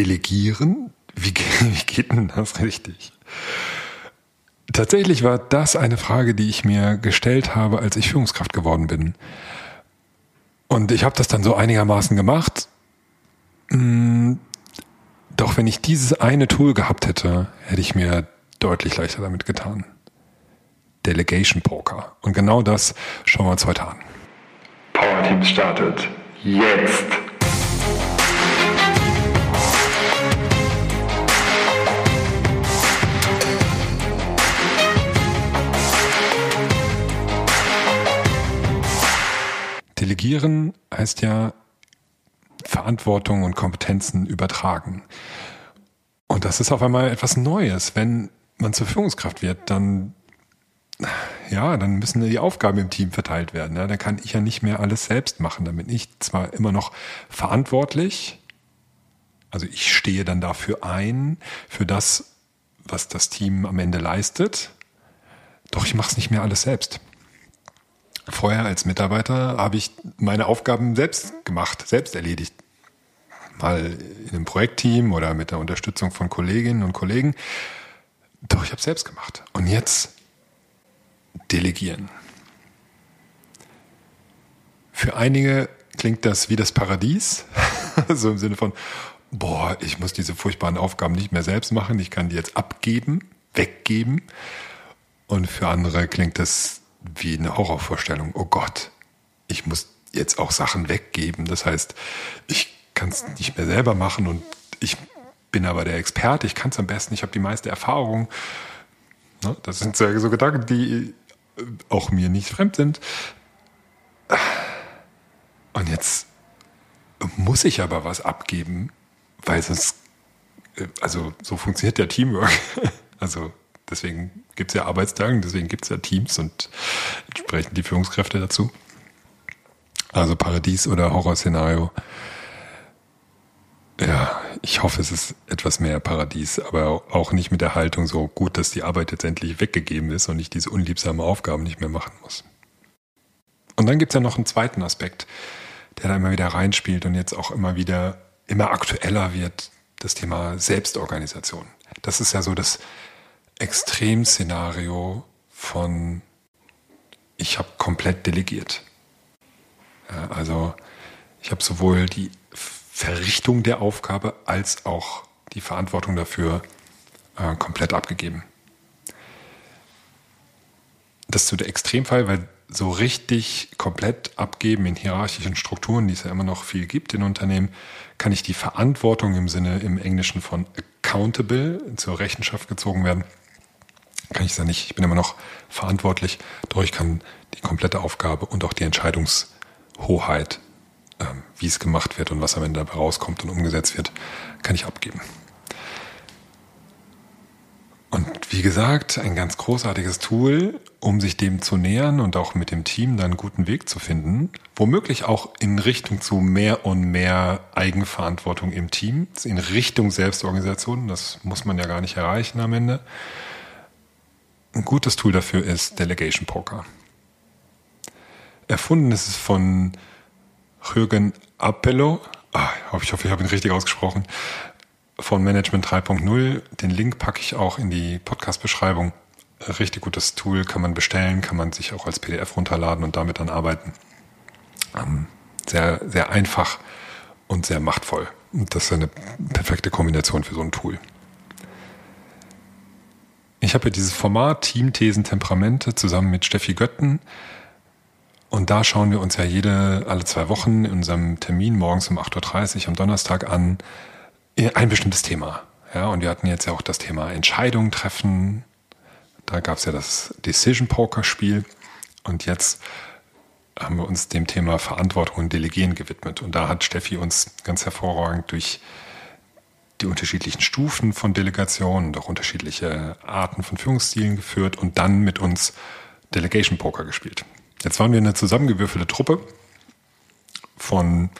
Delegieren? 0.00 0.94
Wie, 1.14 1.34
wie 1.60 1.84
geht 1.84 2.12
denn 2.12 2.28
das 2.28 2.60
richtig? 2.60 3.12
Tatsächlich 4.72 5.22
war 5.22 5.38
das 5.38 5.76
eine 5.76 5.98
Frage, 5.98 6.34
die 6.34 6.48
ich 6.48 6.64
mir 6.64 6.96
gestellt 6.96 7.54
habe, 7.54 7.80
als 7.80 7.96
ich 7.96 8.08
Führungskraft 8.08 8.54
geworden 8.54 8.86
bin. 8.86 9.14
Und 10.68 10.90
ich 10.90 11.04
habe 11.04 11.14
das 11.16 11.28
dann 11.28 11.42
so 11.42 11.54
einigermaßen 11.54 12.16
gemacht. 12.16 12.68
Hm, 13.70 14.38
doch 15.36 15.58
wenn 15.58 15.66
ich 15.66 15.82
dieses 15.82 16.18
eine 16.18 16.48
Tool 16.48 16.72
gehabt 16.72 17.06
hätte, 17.06 17.48
hätte 17.66 17.80
ich 17.82 17.94
mir 17.94 18.26
deutlich 18.58 18.96
leichter 18.96 19.20
damit 19.20 19.44
getan. 19.44 19.84
Delegation 21.04 21.60
Poker. 21.60 22.16
Und 22.22 22.32
genau 22.32 22.62
das 22.62 22.94
schauen 23.26 23.46
wir 23.46 23.50
uns 23.50 23.66
heute 23.66 23.86
an. 23.86 23.96
Power 24.94 25.22
Team 25.24 25.42
startet 25.44 26.08
jetzt. 26.42 27.29
Delegieren 40.10 40.74
heißt 40.92 41.22
ja 41.22 41.52
Verantwortung 42.64 43.44
und 43.44 43.54
Kompetenzen 43.54 44.26
übertragen. 44.26 45.04
Und 46.26 46.44
das 46.44 46.58
ist 46.58 46.72
auf 46.72 46.82
einmal 46.82 47.12
etwas 47.12 47.36
Neues. 47.36 47.94
Wenn 47.94 48.28
man 48.58 48.72
zur 48.72 48.88
Führungskraft 48.88 49.40
wird, 49.40 49.70
dann, 49.70 50.14
ja, 51.48 51.76
dann 51.76 52.00
müssen 52.00 52.20
die 52.22 52.40
Aufgaben 52.40 52.78
im 52.78 52.90
Team 52.90 53.12
verteilt 53.12 53.54
werden. 53.54 53.76
Ja, 53.76 53.86
dann 53.86 53.98
kann 53.98 54.20
ich 54.24 54.32
ja 54.32 54.40
nicht 54.40 54.62
mehr 54.62 54.80
alles 54.80 55.04
selbst 55.04 55.38
machen. 55.38 55.64
Da 55.64 55.70
bin 55.70 55.88
ich 55.88 56.08
zwar 56.18 56.52
immer 56.54 56.72
noch 56.72 56.90
verantwortlich, 57.28 58.40
also 59.52 59.64
ich 59.66 59.94
stehe 59.96 60.24
dann 60.24 60.40
dafür 60.40 60.82
ein, 60.82 61.38
für 61.68 61.86
das, 61.86 62.32
was 62.82 63.06
das 63.06 63.28
Team 63.28 63.64
am 63.64 63.78
Ende 63.78 63.98
leistet, 63.98 64.70
doch 65.70 65.86
ich 65.86 65.94
mache 65.94 66.10
es 66.10 66.16
nicht 66.16 66.32
mehr 66.32 66.42
alles 66.42 66.62
selbst. 66.62 67.00
Vorher 68.30 68.64
als 68.64 68.84
Mitarbeiter 68.84 69.56
habe 69.58 69.76
ich 69.76 69.90
meine 70.16 70.46
Aufgaben 70.46 70.94
selbst 70.94 71.44
gemacht, 71.44 71.86
selbst 71.86 72.14
erledigt. 72.14 72.54
Mal 73.58 73.98
in 74.24 74.30
einem 74.30 74.44
Projektteam 74.44 75.12
oder 75.12 75.34
mit 75.34 75.50
der 75.50 75.58
Unterstützung 75.58 76.12
von 76.12 76.30
Kolleginnen 76.30 76.82
und 76.82 76.92
Kollegen. 76.92 77.34
Doch 78.42 78.64
ich 78.64 78.72
habe 78.72 78.80
selbst 78.80 79.04
gemacht. 79.04 79.42
Und 79.52 79.66
jetzt 79.66 80.14
delegieren. 81.52 82.08
Für 84.92 85.16
einige 85.16 85.68
klingt 85.98 86.24
das 86.24 86.48
wie 86.48 86.56
das 86.56 86.72
Paradies. 86.72 87.44
so 88.08 88.30
im 88.30 88.38
Sinne 88.38 88.56
von, 88.56 88.72
boah, 89.30 89.76
ich 89.80 89.98
muss 89.98 90.12
diese 90.12 90.34
furchtbaren 90.34 90.76
Aufgaben 90.76 91.14
nicht 91.14 91.32
mehr 91.32 91.42
selbst 91.42 91.72
machen. 91.72 91.98
Ich 91.98 92.10
kann 92.10 92.28
die 92.28 92.36
jetzt 92.36 92.56
abgeben, 92.56 93.20
weggeben. 93.54 94.22
Und 95.26 95.46
für 95.46 95.68
andere 95.68 96.08
klingt 96.08 96.38
das 96.38 96.80
wie 97.02 97.38
eine 97.38 97.56
Horrorvorstellung. 97.56 98.32
Oh 98.34 98.44
Gott, 98.44 98.90
ich 99.48 99.66
muss 99.66 99.88
jetzt 100.12 100.38
auch 100.38 100.50
Sachen 100.50 100.88
weggeben. 100.88 101.44
Das 101.44 101.66
heißt, 101.66 101.94
ich 102.46 102.74
kann 102.94 103.10
es 103.10 103.26
nicht 103.38 103.56
mehr 103.56 103.66
selber 103.66 103.94
machen 103.94 104.26
und 104.26 104.42
ich 104.80 104.96
bin 105.52 105.66
aber 105.66 105.84
der 105.84 105.96
Experte, 105.96 106.46
ich 106.46 106.54
kann 106.54 106.70
es 106.70 106.78
am 106.78 106.86
besten, 106.86 107.14
ich 107.14 107.22
habe 107.22 107.32
die 107.32 107.38
meiste 107.38 107.70
Erfahrung. 107.70 108.28
Ne, 109.42 109.56
das 109.62 109.78
sind 109.78 109.96
so 109.96 110.30
Gedanken, 110.30 110.66
die 110.66 111.14
auch 111.88 112.10
mir 112.10 112.28
nicht 112.28 112.48
fremd 112.48 112.76
sind. 112.76 113.00
Und 115.72 115.88
jetzt 115.88 116.26
muss 117.36 117.64
ich 117.64 117.80
aber 117.80 118.04
was 118.04 118.20
abgeben, 118.20 118.90
weil 119.44 119.62
sonst, 119.62 119.96
also 121.00 121.34
so 121.42 121.56
funktioniert 121.56 121.98
der 121.98 122.08
Teamwork. 122.08 122.52
Also 123.22 123.52
Deswegen 123.90 124.44
gibt 124.56 124.70
es 124.70 124.74
ja 124.74 124.84
Arbeitstage, 124.84 125.40
deswegen 125.40 125.68
gibt 125.68 125.84
es 125.84 125.88
ja 125.90 125.96
Teams 125.96 126.38
und 126.38 126.70
entsprechend 127.28 127.76
die 127.76 127.82
Führungskräfte 127.82 128.38
dazu. 128.38 128.70
Also 130.12 130.36
Paradies 130.36 130.86
oder 130.86 131.12
Horrorszenario. 131.12 131.90
Ja, 134.00 134.40
ich 134.62 134.82
hoffe, 134.82 135.00
es 135.00 135.12
ist 135.12 135.34
etwas 135.46 135.78
mehr 135.78 136.00
Paradies, 136.00 136.58
aber 136.58 137.02
auch 137.10 137.32
nicht 137.32 137.50
mit 137.50 137.60
der 137.60 137.74
Haltung 137.74 138.06
so 138.06 138.28
gut, 138.28 138.56
dass 138.56 138.70
die 138.70 138.82
Arbeit 138.82 139.12
jetzt 139.12 139.24
endlich 139.24 139.60
weggegeben 139.60 140.10
ist 140.10 140.28
und 140.28 140.38
ich 140.38 140.48
diese 140.48 140.70
unliebsame 140.70 141.22
Aufgaben 141.22 141.62
nicht 141.62 141.80
mehr 141.80 141.90
machen 141.90 142.12
muss. 142.22 142.44
Und 143.76 143.86
dann 143.86 143.98
gibt 143.98 144.12
es 144.12 144.14
ja 144.14 144.20
noch 144.20 144.36
einen 144.36 144.46
zweiten 144.46 144.82
Aspekt, 144.82 145.26
der 145.98 146.08
da 146.08 146.16
immer 146.16 146.30
wieder 146.30 146.48
reinspielt 146.48 147.04
und 147.04 147.14
jetzt 147.14 147.34
auch 147.34 147.50
immer 147.50 147.76
wieder 147.76 148.18
immer 148.46 148.72
aktueller 148.72 149.32
wird, 149.32 149.70
das 150.00 150.14
Thema 150.14 150.58
Selbstorganisation. 150.58 151.66
Das 152.02 152.20
ist 152.20 152.32
ja 152.32 152.42
so 152.42 152.54
das 152.54 152.80
Extremszenario 153.60 155.24
von 155.50 156.22
ich 157.36 157.58
habe 157.58 157.68
komplett 157.78 158.26
delegiert. 158.26 158.82
Ja, 160.10 160.30
also 160.30 160.74
ich 161.42 161.50
habe 161.50 161.62
sowohl 161.62 162.06
die 162.06 162.30
Verrichtung 162.52 163.62
der 163.62 163.80
Aufgabe 163.80 164.34
als 164.44 164.84
auch 164.86 165.24
die 165.52 165.60
Verantwortung 165.60 166.16
dafür 166.16 166.62
äh, 167.38 167.54
komplett 167.56 167.92
abgegeben. 167.92 168.44
Das 171.28 171.42
ist 171.42 171.48
so 171.48 171.56
der 171.56 171.68
Extremfall, 171.68 172.26
weil 172.26 172.48
so 172.68 172.90
richtig 172.90 173.70
komplett 173.78 174.38
abgeben 174.38 174.86
in 174.86 174.96
hierarchischen 174.96 175.56
Strukturen, 175.56 176.08
die 176.08 176.14
es 176.14 176.24
ja 176.24 176.30
immer 176.30 176.44
noch 176.44 176.64
viel 176.64 176.86
gibt 176.86 177.14
in 177.14 177.22
Unternehmen, 177.22 177.70
kann 178.18 178.32
ich 178.32 178.42
die 178.42 178.54
Verantwortung 178.54 179.34
im 179.34 179.48
Sinne 179.48 179.78
im 179.80 179.98
Englischen 179.98 180.40
von 180.40 180.66
accountable 180.76 181.96
zur 181.96 182.18
Rechenschaft 182.20 182.68
gezogen 182.68 183.04
werden 183.04 183.24
kann 184.32 184.44
ich 184.46 184.52
es 184.52 184.58
ja 184.58 184.64
nicht. 184.64 184.86
Ich 184.86 184.94
bin 184.94 185.04
immer 185.04 185.14
noch 185.14 185.34
verantwortlich, 185.68 186.38
doch 186.68 186.82
ich 186.82 186.92
kann 186.92 187.20
die 187.54 187.60
komplette 187.60 188.00
Aufgabe 188.00 188.46
und 188.46 188.64
auch 188.64 188.72
die 188.72 188.84
Entscheidungshoheit, 188.84 190.60
ähm, 191.18 191.42
wie 191.56 191.66
es 191.66 191.78
gemacht 191.78 192.18
wird 192.18 192.30
und 192.30 192.40
was 192.40 192.56
am 192.56 192.62
Ende 192.62 192.80
dabei 192.80 192.94
rauskommt 192.94 193.42
und 193.42 193.50
umgesetzt 193.50 193.96
wird, 193.96 194.12
kann 194.62 194.74
ich 194.74 194.86
abgeben. 194.86 195.20
Und 198.10 198.52
wie 198.52 198.62
gesagt, 198.62 199.18
ein 199.18 199.36
ganz 199.36 199.56
großartiges 199.56 200.18
Tool, 200.18 200.80
um 200.98 201.20
sich 201.20 201.36
dem 201.36 201.62
zu 201.62 201.76
nähern 201.76 202.18
und 202.18 202.36
auch 202.36 202.54
mit 202.56 202.72
dem 202.72 202.82
Team 202.82 203.16
dann 203.16 203.26
einen 203.26 203.36
guten 203.36 203.68
Weg 203.68 203.88
zu 203.88 204.00
finden. 204.00 204.50
Womöglich 204.74 205.24
auch 205.24 205.50
in 205.60 205.78
Richtung 205.78 206.20
zu 206.20 206.36
mehr 206.36 206.84
und 206.84 207.02
mehr 207.02 207.60
Eigenverantwortung 207.72 208.72
im 208.72 208.90
Team, 208.90 209.28
in 209.44 209.58
Richtung 209.58 210.10
Selbstorganisation. 210.10 211.06
Das 211.06 211.38
muss 211.44 211.64
man 211.64 211.78
ja 211.78 211.86
gar 211.86 212.00
nicht 212.00 212.16
erreichen 212.16 212.58
am 212.58 212.72
Ende. 212.72 213.00
Ein 214.72 214.84
gutes 214.84 215.16
Tool 215.16 215.32
dafür 215.32 215.64
ist 215.64 215.98
Delegation 215.98 216.46
Poker. 216.46 216.84
Erfunden 218.68 219.10
ist 219.10 219.26
es 219.26 219.36
von 219.36 219.92
Jürgen 220.94 221.32
Appello. 221.58 222.20
Ah, 222.52 222.68
ich 223.02 223.12
hoffe, 223.12 223.26
ich 223.26 223.32
habe 223.32 223.42
ihn 223.42 223.48
richtig 223.48 223.72
ausgesprochen. 223.72 224.24
Von 225.18 225.42
Management 225.42 225.86
3.0. 225.86 226.62
Den 226.76 226.90
Link 226.90 227.18
packe 227.18 227.40
ich 227.40 227.54
auch 227.54 227.78
in 227.78 227.90
die 227.90 228.18
Podcast-Beschreibung. 228.20 229.12
Richtig 229.78 230.02
gutes 230.02 230.36
Tool, 230.36 230.64
kann 230.64 230.82
man 230.82 230.94
bestellen, 230.94 231.40
kann 231.40 231.56
man 231.56 231.72
sich 231.72 231.92
auch 231.92 232.06
als 232.06 232.18
PDF 232.20 232.56
runterladen 232.56 233.04
und 233.04 233.16
damit 233.16 233.40
dann 233.40 233.50
arbeiten. 233.50 233.92
Ähm, 234.96 235.26
sehr, 235.68 236.00
sehr 236.06 236.30
einfach 236.30 236.78
und 237.48 237.66
sehr 237.66 237.80
machtvoll. 237.80 238.28
Und 238.52 238.74
das 238.74 238.84
ist 238.84 238.92
eine 238.92 239.08
perfekte 239.52 239.90
Kombination 239.90 240.44
für 240.44 240.54
so 240.54 240.60
ein 240.60 240.70
Tool. 240.70 240.98
Ich 243.60 243.74
habe 243.74 243.84
ja 243.84 243.90
dieses 243.90 244.12
Format 244.12 244.62
Team 244.62 244.94
Thesen 244.94 245.22
Temperamente 245.22 245.94
zusammen 245.94 246.30
mit 246.30 246.46
Steffi 246.46 246.72
Götten. 246.72 247.20
Und 248.48 248.70
da 248.70 248.82
schauen 248.82 249.10
wir 249.10 249.20
uns 249.20 249.36
ja 249.36 249.44
jede, 249.44 250.06
alle 250.08 250.24
zwei 250.24 250.48
Wochen 250.48 250.86
in 250.86 250.92
unserem 250.92 251.38
Termin 251.38 251.76
morgens 251.76 252.08
um 252.08 252.18
8.30 252.18 252.82
Uhr 252.82 252.88
am 252.88 252.96
Donnerstag 252.96 253.48
an, 253.48 253.78
ein 254.74 254.88
bestimmtes 254.88 255.22
Thema. 255.22 255.62
Ja, 255.94 256.06
und 256.06 256.22
wir 256.22 256.30
hatten 256.30 256.46
jetzt 256.46 256.66
ja 256.66 256.72
auch 256.72 256.82
das 256.82 256.98
Thema 256.98 257.30
Entscheidungen 257.32 257.90
treffen. 257.90 258.64
Da 259.44 259.60
gab 259.60 259.78
es 259.78 259.84
ja 259.84 259.92
das 259.92 260.34
Decision 260.44 260.88
Poker 260.88 261.22
Spiel. 261.22 261.64
Und 262.24 262.46
jetzt 262.46 262.80
haben 263.78 263.96
wir 263.96 264.06
uns 264.06 264.28
dem 264.28 264.46
Thema 264.46 264.78
Verantwortung 264.78 265.36
und 265.36 265.52
Delegieren 265.52 265.94
gewidmet. 265.94 266.42
Und 266.42 266.54
da 266.54 266.66
hat 266.68 266.82
Steffi 266.82 267.18
uns 267.18 267.52
ganz 267.62 267.84
hervorragend 267.84 268.50
durch 268.52 268.80
die 270.00 270.06
unterschiedlichen 270.06 270.60
Stufen 270.60 271.12
von 271.12 271.34
Delegation 271.34 272.06
und 272.06 272.18
auch 272.18 272.28
unterschiedliche 272.28 273.16
Arten 273.24 273.62
von 273.62 273.78
Führungsstilen 273.78 274.36
geführt 274.36 274.78
und 274.78 274.98
dann 274.98 275.20
mit 275.20 275.38
uns 275.38 275.72
Delegation 276.34 276.78
Poker 276.78 277.04
gespielt. 277.04 277.44
Jetzt 277.82 277.98
waren 278.00 278.12
wir 278.12 278.18
eine 278.18 278.34
zusammengewürfelte 278.34 279.06
Truppe 279.06 279.40
von 280.76 281.30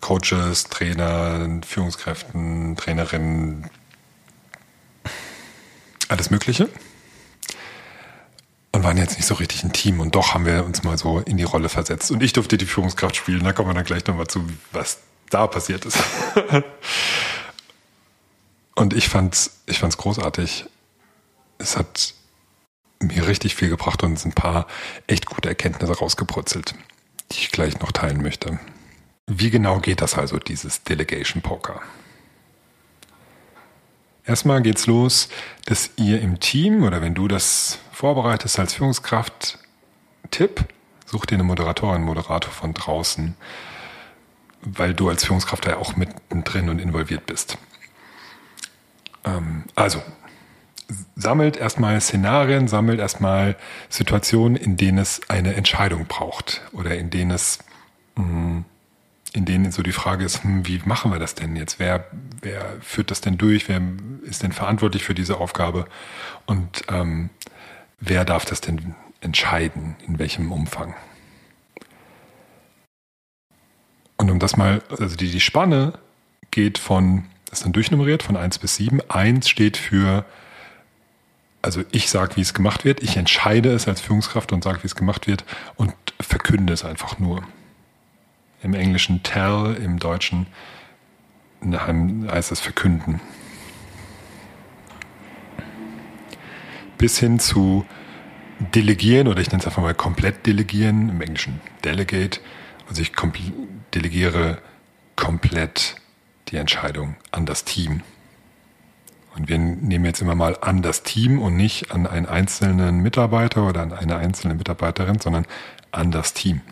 Coaches, 0.00 0.64
Trainern, 0.64 1.62
Führungskräften, 1.62 2.76
Trainerinnen, 2.76 3.68
alles 6.08 6.30
Mögliche. 6.30 6.68
Und 8.72 8.84
waren 8.84 8.96
jetzt 8.98 9.16
nicht 9.16 9.26
so 9.26 9.34
richtig 9.34 9.64
ein 9.64 9.72
Team. 9.72 9.98
Und 9.98 10.14
doch 10.14 10.34
haben 10.34 10.46
wir 10.46 10.64
uns 10.64 10.84
mal 10.84 10.96
so 10.96 11.18
in 11.18 11.36
die 11.36 11.42
Rolle 11.42 11.68
versetzt. 11.68 12.12
Und 12.12 12.22
ich 12.22 12.32
durfte 12.32 12.56
die 12.56 12.66
Führungskraft 12.66 13.16
spielen. 13.16 13.42
Da 13.42 13.52
kommen 13.52 13.68
wir 13.68 13.74
dann 13.74 13.84
gleich 13.84 14.06
nochmal 14.06 14.28
zu, 14.28 14.46
was 14.70 15.00
da 15.30 15.46
passiert 15.46 15.86
ist. 15.86 15.98
Und 18.74 18.94
ich 18.94 19.08
fand's, 19.08 19.62
ich 19.66 19.78
fand's 19.78 19.96
großartig. 19.96 20.66
Es 21.58 21.76
hat 21.76 22.14
mir 23.02 23.26
richtig 23.26 23.54
viel 23.54 23.68
gebracht 23.68 24.02
und 24.02 24.24
ein 24.24 24.32
paar 24.32 24.66
echt 25.06 25.26
gute 25.26 25.48
Erkenntnisse 25.48 25.98
rausgebrutzelt, 25.98 26.74
die 27.32 27.38
ich 27.38 27.50
gleich 27.50 27.80
noch 27.80 27.92
teilen 27.92 28.22
möchte. 28.22 28.58
Wie 29.26 29.50
genau 29.50 29.80
geht 29.80 30.00
das 30.00 30.14
also, 30.14 30.38
dieses 30.38 30.82
Delegation 30.82 31.42
Poker? 31.42 31.80
Erstmal 34.24 34.62
geht's 34.62 34.86
los, 34.86 35.28
dass 35.66 35.90
ihr 35.96 36.20
im 36.20 36.40
Team 36.40 36.82
oder 36.82 37.00
wenn 37.02 37.14
du 37.14 37.28
das 37.28 37.78
vorbereitest 37.92 38.58
als 38.58 38.74
Führungskraft, 38.74 39.58
Tipp, 40.30 40.64
such 41.06 41.26
dir 41.26 41.34
eine 41.34 41.44
Moderatorin, 41.44 42.02
Moderator 42.02 42.52
von 42.52 42.74
draußen, 42.74 43.36
weil 44.62 44.94
du 44.94 45.08
als 45.08 45.24
Führungskraft 45.24 45.66
ja 45.66 45.76
auch 45.76 45.96
mittendrin 45.96 46.68
und 46.68 46.78
involviert 46.78 47.26
bist. 47.26 47.58
Ähm, 49.24 49.64
also, 49.74 50.02
sammelt 51.16 51.56
erstmal 51.56 52.00
Szenarien, 52.00 52.68
sammelt 52.68 53.00
erstmal 53.00 53.56
Situationen, 53.88 54.56
in 54.56 54.76
denen 54.76 54.98
es 54.98 55.20
eine 55.28 55.54
Entscheidung 55.54 56.06
braucht 56.06 56.62
oder 56.72 56.96
in 56.96 57.10
denen 57.10 57.30
es, 57.30 57.58
mm, 58.16 58.60
in 59.32 59.44
denen 59.44 59.70
so 59.70 59.82
die 59.82 59.92
Frage 59.92 60.24
ist, 60.24 60.42
hm, 60.42 60.66
wie 60.66 60.80
machen 60.84 61.12
wir 61.12 61.18
das 61.18 61.34
denn 61.34 61.54
jetzt? 61.56 61.78
Wer, 61.78 62.06
wer 62.42 62.76
führt 62.80 63.10
das 63.10 63.20
denn 63.20 63.38
durch? 63.38 63.68
Wer 63.68 63.80
ist 64.22 64.42
denn 64.42 64.52
verantwortlich 64.52 65.04
für 65.04 65.14
diese 65.14 65.38
Aufgabe? 65.38 65.86
Und 66.46 66.82
ähm, 66.88 67.30
wer 68.00 68.24
darf 68.24 68.44
das 68.44 68.60
denn 68.60 68.94
entscheiden? 69.20 69.96
In 70.06 70.18
welchem 70.18 70.50
Umfang? 70.50 70.94
Und 74.20 74.30
um 74.30 74.38
das 74.38 74.58
mal, 74.58 74.82
also 74.90 75.16
die, 75.16 75.30
die 75.30 75.40
Spanne 75.40 75.94
geht 76.50 76.76
von, 76.76 77.24
ist 77.50 77.64
dann 77.64 77.72
durchnummeriert, 77.72 78.22
von 78.22 78.36
1 78.36 78.58
bis 78.58 78.76
7. 78.76 79.00
1 79.08 79.48
steht 79.48 79.78
für, 79.78 80.26
also 81.62 81.82
ich 81.90 82.10
sage, 82.10 82.36
wie 82.36 82.42
es 82.42 82.52
gemacht 82.52 82.84
wird, 82.84 83.02
ich 83.02 83.16
entscheide 83.16 83.72
es 83.72 83.88
als 83.88 84.02
Führungskraft 84.02 84.52
und 84.52 84.62
sage, 84.62 84.82
wie 84.82 84.88
es 84.88 84.94
gemacht 84.94 85.26
wird 85.26 85.46
und 85.76 85.94
verkünde 86.20 86.74
es 86.74 86.84
einfach 86.84 87.18
nur. 87.18 87.42
Im 88.62 88.74
Englischen 88.74 89.22
tell, 89.22 89.74
im 89.82 89.98
Deutschen 89.98 90.48
heißt 91.64 92.52
es 92.52 92.60
verkünden. 92.60 93.22
Bis 96.98 97.18
hin 97.18 97.38
zu 97.38 97.86
delegieren 98.58 99.28
oder 99.28 99.40
ich 99.40 99.48
nenne 99.48 99.60
es 99.60 99.66
einfach 99.66 99.80
mal 99.80 99.94
komplett 99.94 100.44
delegieren, 100.44 101.08
im 101.08 101.22
Englischen 101.22 101.62
delegate. 101.82 102.40
Also 102.90 103.02
ich 103.02 103.12
delegiere 103.94 104.58
komplett 105.14 105.94
die 106.48 106.56
Entscheidung 106.56 107.14
an 107.30 107.46
das 107.46 107.64
Team. 107.64 108.02
Und 109.36 109.48
wir 109.48 109.58
nehmen 109.58 110.04
jetzt 110.04 110.20
immer 110.20 110.34
mal 110.34 110.58
an 110.60 110.82
das 110.82 111.04
Team 111.04 111.40
und 111.40 111.56
nicht 111.56 111.92
an 111.92 112.08
einen 112.08 112.26
einzelnen 112.26 112.98
Mitarbeiter 112.98 113.68
oder 113.68 113.82
an 113.82 113.92
eine 113.92 114.16
einzelne 114.16 114.54
Mitarbeiterin, 114.54 115.20
sondern 115.20 115.46
an 115.92 116.10
das 116.10 116.34
Team. 116.34 116.62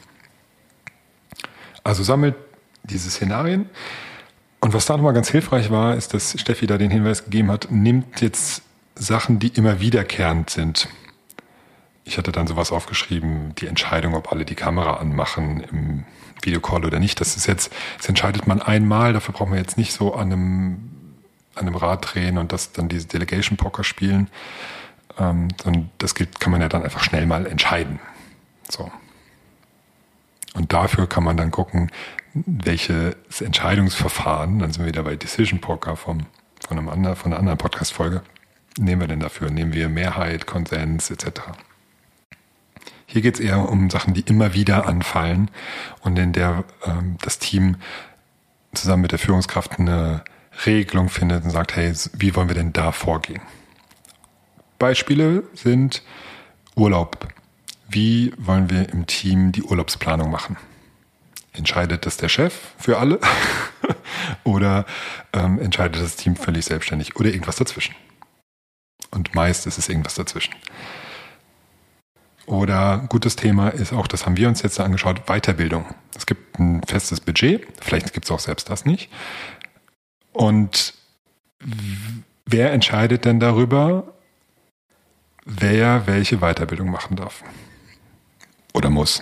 Also 1.85 2.03
sammelt 2.03 2.35
diese 2.83 3.11
Szenarien. 3.11 3.71
Und 4.59 4.75
was 4.75 4.87
da 4.87 4.97
nochmal 4.97 5.15
ganz 5.15 5.31
hilfreich 5.31 5.71
war, 5.71 5.95
ist, 5.95 6.15
dass 6.15 6.39
Steffi 6.41 6.67
da 6.67 6.79
den 6.79 6.91
Hinweis 6.91 7.27
gegeben 7.27 7.53
hat, 7.53 7.71
nimmt 7.71 8.21
jetzt 8.23 8.63
Sachen, 8.97 9.39
die 9.39 9.49
immer 9.49 9.79
wiederkehrend 9.79 10.51
sind. 10.51 10.89
Ich 12.09 12.17
hatte 12.17 12.33
dann 12.33 12.47
sowas 12.47 12.73
aufgeschrieben, 12.73 13.55
die 13.57 13.67
Entscheidung, 13.67 14.15
ob 14.15 14.33
alle 14.33 14.47
die 14.47 14.55
Kamera 14.55 14.95
anmachen 14.95 15.63
im 15.71 16.05
Videocall 16.41 16.87
oder 16.87 16.99
nicht. 16.99 17.21
Das 17.21 17.37
ist 17.37 17.47
jetzt, 17.47 17.71
das 17.99 18.09
entscheidet 18.09 18.47
man 18.47 18.63
einmal, 18.63 19.13
dafür 19.13 19.35
braucht 19.35 19.51
man 19.51 19.59
jetzt 19.59 19.77
nicht 19.77 19.93
so 19.93 20.15
an 20.15 20.33
einem, 20.33 20.91
an 21.55 21.67
einem 21.67 21.75
Rad 21.75 22.15
drehen 22.15 22.39
und 22.39 22.51
das 22.53 22.73
dann 22.73 22.89
diese 22.89 23.07
Delegation 23.09 23.59
Poker 23.59 23.85
spielen. 23.85 24.31
Ähm, 25.19 25.49
sondern 25.63 25.91
das 25.99 26.15
gilt, 26.15 26.41
kann 26.41 26.51
man 26.51 26.63
ja 26.63 26.71
dann 26.71 26.83
einfach 26.83 27.03
schnell 27.03 27.27
mal 27.27 27.45
entscheiden. 27.45 28.01
So. 28.71 28.91
Und 30.55 30.73
dafür 30.73 31.07
kann 31.07 31.25
man 31.25 31.37
dann 31.37 31.51
gucken, 31.51 31.91
welches 32.33 33.43
Entscheidungsverfahren, 33.43 34.61
dann 34.61 34.73
sind 34.73 34.83
wir 34.83 34.89
wieder 34.89 35.03
bei 35.03 35.17
Decision 35.17 35.61
Poker 35.61 35.95
vom, 35.95 36.21
von, 36.67 36.79
einem 36.79 36.89
anderen, 36.89 37.17
von 37.17 37.33
einer 37.33 37.39
anderen 37.39 37.59
Podcast-Folge, 37.59 38.23
nehmen 38.79 39.03
wir 39.03 39.09
denn 39.09 39.21
dafür? 39.21 39.51
Nehmen 39.51 39.75
wir 39.75 39.91
Mehrheit, 39.91 40.47
Konsens 40.47 41.11
etc.? 41.11 41.43
Hier 43.11 43.23
geht 43.23 43.37
es 43.37 43.41
eher 43.41 43.71
um 43.71 43.89
Sachen, 43.89 44.13
die 44.13 44.21
immer 44.21 44.53
wieder 44.53 44.87
anfallen 44.87 45.51
und 46.03 46.19
in 46.19 46.35
der 46.35 46.65
ähm, 46.85 47.17
das 47.23 47.39
Team 47.39 47.77
zusammen 48.75 49.01
mit 49.01 49.13
der 49.13 49.19
Führungskraft 49.19 49.79
eine 49.79 50.23
Regelung 50.67 51.09
findet 51.09 51.43
und 51.43 51.51
sagt, 51.51 51.75
hey, 51.75 51.91
wie 52.13 52.37
wollen 52.37 52.49
wir 52.49 52.55
denn 52.55 52.75
da 52.75 52.93
vorgehen? 52.93 53.41
Beispiele 54.79 55.43
sind 55.55 56.03
Urlaub. 56.77 57.29
Wie 57.89 58.35
wollen 58.37 58.69
wir 58.69 58.91
im 58.91 59.07
Team 59.07 59.53
die 59.53 59.63
Urlaubsplanung 59.63 60.31
machen? 60.31 60.59
Entscheidet 61.55 62.05
das 62.05 62.19
der 62.19 62.29
Chef 62.29 62.55
für 62.77 62.99
alle 62.99 63.19
oder 64.45 64.85
ähm, 65.33 65.59
entscheidet 65.59 66.03
das 66.03 66.17
Team 66.17 66.37
völlig 66.37 66.67
selbstständig 66.67 67.17
oder 67.17 67.31
irgendwas 67.31 67.57
dazwischen? 67.57 67.95
Und 69.11 69.35
meist 69.35 69.67
ist 69.67 69.79
es 69.79 69.89
irgendwas 69.89 70.15
dazwischen. 70.15 70.53
Oder 72.49 73.05
gutes 73.11 73.37
Thema 73.37 73.69
ist 73.69 73.93
auch, 73.93 74.07
das 74.07 74.25
haben 74.25 74.39
wir 74.39 74.49
uns 74.49 74.63
jetzt 74.63 74.81
angeschaut, 74.81 75.27
Weiterbildung. 75.27 75.85
Es 76.17 76.25
gibt 76.25 76.59
ein 76.59 76.83
festes 76.83 77.21
Budget, 77.21 77.67
vielleicht 77.79 78.15
gibt 78.15 78.25
es 78.25 78.31
auch 78.31 78.39
selbst 78.39 78.71
das 78.71 78.87
nicht. 78.87 79.11
Und 80.33 80.95
wer 82.47 82.73
entscheidet 82.73 83.27
denn 83.27 83.39
darüber, 83.39 84.15
wer 85.45 86.07
welche 86.07 86.39
Weiterbildung 86.39 86.91
machen 86.91 87.17
darf? 87.17 87.45
Oder 88.73 88.89
muss? 88.89 89.21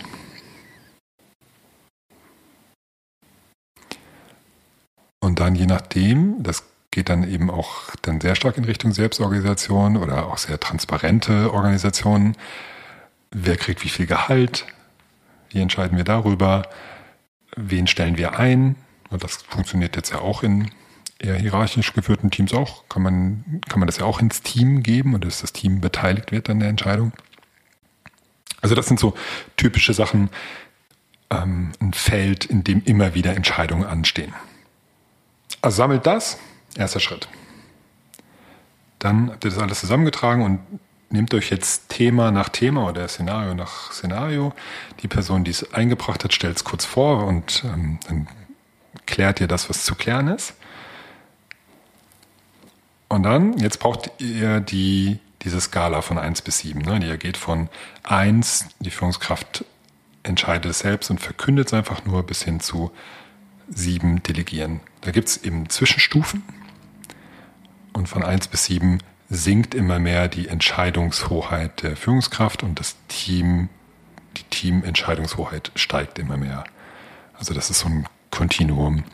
Und 5.19 5.41
dann 5.41 5.57
je 5.57 5.67
nachdem, 5.67 6.45
das 6.45 6.63
geht 6.93 7.09
dann 7.09 7.29
eben 7.29 7.51
auch 7.51 7.91
dann 8.03 8.21
sehr 8.21 8.37
stark 8.37 8.57
in 8.57 8.65
Richtung 8.65 8.93
Selbstorganisation 8.93 9.97
oder 9.97 10.27
auch 10.27 10.39
sehr 10.39 10.61
transparente 10.61 11.53
Organisationen, 11.53 12.37
wer 13.31 13.57
kriegt 13.57 13.85
wie 13.85 13.89
viel 13.89 14.07
Gehalt, 14.07 14.67
wie 15.51 15.61
entscheiden 15.61 15.97
wir 15.97 16.05
darüber, 16.05 16.69
wen 17.57 17.87
stellen 17.87 18.17
wir 18.17 18.39
ein. 18.39 18.77
Und 19.11 19.23
das 19.23 19.43
funktioniert 19.43 19.97
jetzt 19.97 20.11
ja 20.11 20.19
auch 20.19 20.43
in 20.43 20.71
eher 21.19 21.37
hierarchisch 21.37 21.93
geführten 21.93 22.31
Teams 22.31 22.53
auch. 22.53 22.89
Kann 22.89 23.03
man, 23.03 23.61
kann 23.69 23.79
man 23.81 23.87
das 23.87 23.99
ja 23.99 24.05
auch 24.05 24.21
ins 24.21 24.43
Team 24.43 24.83
geben 24.83 25.15
und 25.15 25.25
dass 25.25 25.41
das 25.41 25.53
Team 25.53 25.81
beteiligt 25.81 26.33
wird 26.33 26.51
an 26.51 26.61
der 26.61 26.69
Entscheidung. 26.69 27.13
Also 28.61 28.75
das 28.75 28.87
sind 28.87 28.99
so 28.99 29.15
typische 29.57 29.95
Sachen, 29.95 30.31
ähm, 31.31 31.73
ein 31.81 31.93
Feld, 31.93 32.45
in 32.45 32.65
dem 32.65 32.83
immer 32.85 33.15
wieder 33.15 33.35
Entscheidungen 33.35 33.85
anstehen. 33.85 34.35
Also 35.63 35.79
sammelt 35.79 36.07
das, 36.07 36.39
erster 36.77 37.01
Schritt. 37.01 37.29
Dann 38.99 39.31
habt 39.31 39.45
ihr 39.45 39.51
das 39.51 39.59
alles 39.59 39.81
zusammengetragen 39.81 40.43
und 40.43 40.61
nehmt 41.11 41.33
euch 41.35 41.51
jetzt 41.51 41.89
Thema 41.89 42.31
nach 42.31 42.49
Thema 42.49 42.89
oder 42.89 43.07
Szenario 43.09 43.55
nach 43.55 43.93
Szenario. 43.93 44.53
Die 45.03 45.09
Person, 45.09 45.45
die 45.45 45.51
es 45.51 45.73
eingebracht 45.73 46.25
hat, 46.25 46.33
stellt 46.33 46.57
es 46.57 46.65
kurz 46.65 46.85
vor 46.85 47.27
und 47.27 47.63
ähm, 47.65 47.99
dann 48.09 48.29
klärt 49.07 49.41
ihr 49.41 49.49
das, 49.49 49.69
was 49.71 49.85
zu 49.85 49.95
klären 49.95 50.29
ist. 50.29 50.55
Und 53.09 53.23
dann, 53.23 53.57
jetzt 53.59 53.79
braucht 53.79 54.11
ihr 54.19 54.61
die, 54.61 55.21
diese 55.43 55.61
Skala 55.61 56.03
von 56.03 56.19
1 56.19 56.43
bis 56.43 56.59
7. 56.59 56.81
Ne? 56.81 56.99
Die 56.99 57.19
geht 57.19 57.37
von 57.37 57.69
1, 58.03 58.67
die 58.81 58.91
Führungskraft 58.91 59.65
entscheidet 60.25 60.73
es 60.73 60.81
selbst 60.81 61.09
und 61.11 61.21
verkündet 61.21 61.69
es 61.69 61.75
einfach 61.75 62.05
nur, 62.05 62.25
bis 62.25 62.43
hin 62.43 62.59
zu 62.59 62.91
7 63.69 64.25
delegieren. 64.25 64.81
Da 65.03 65.13
gibt 65.13 65.29
es 65.29 65.37
eben 65.45 65.69
Zwischenstufen. 65.69 66.43
Und 67.93 68.09
von 68.09 68.25
1 68.25 68.49
bis 68.49 68.65
7 68.65 68.99
sinkt 69.29 69.75
immer 69.75 69.99
mehr 69.99 70.29
die 70.29 70.49
Entscheidungshoheit 70.49 71.83
der 71.83 71.97
Führungskraft 71.97 72.63
und 72.63 72.79
das 72.79 72.97
Team, 73.09 73.69
die 74.37 74.45
Teamentscheidungshoheit 74.45 75.73
steigt 75.75 76.19
immer 76.19 76.37
mehr. 76.37 76.65
Also 77.35 77.55
das 77.55 77.71
ist 77.71 77.81
so 77.81 77.89
ein 77.89 78.07
Kontinuum. 78.31 79.05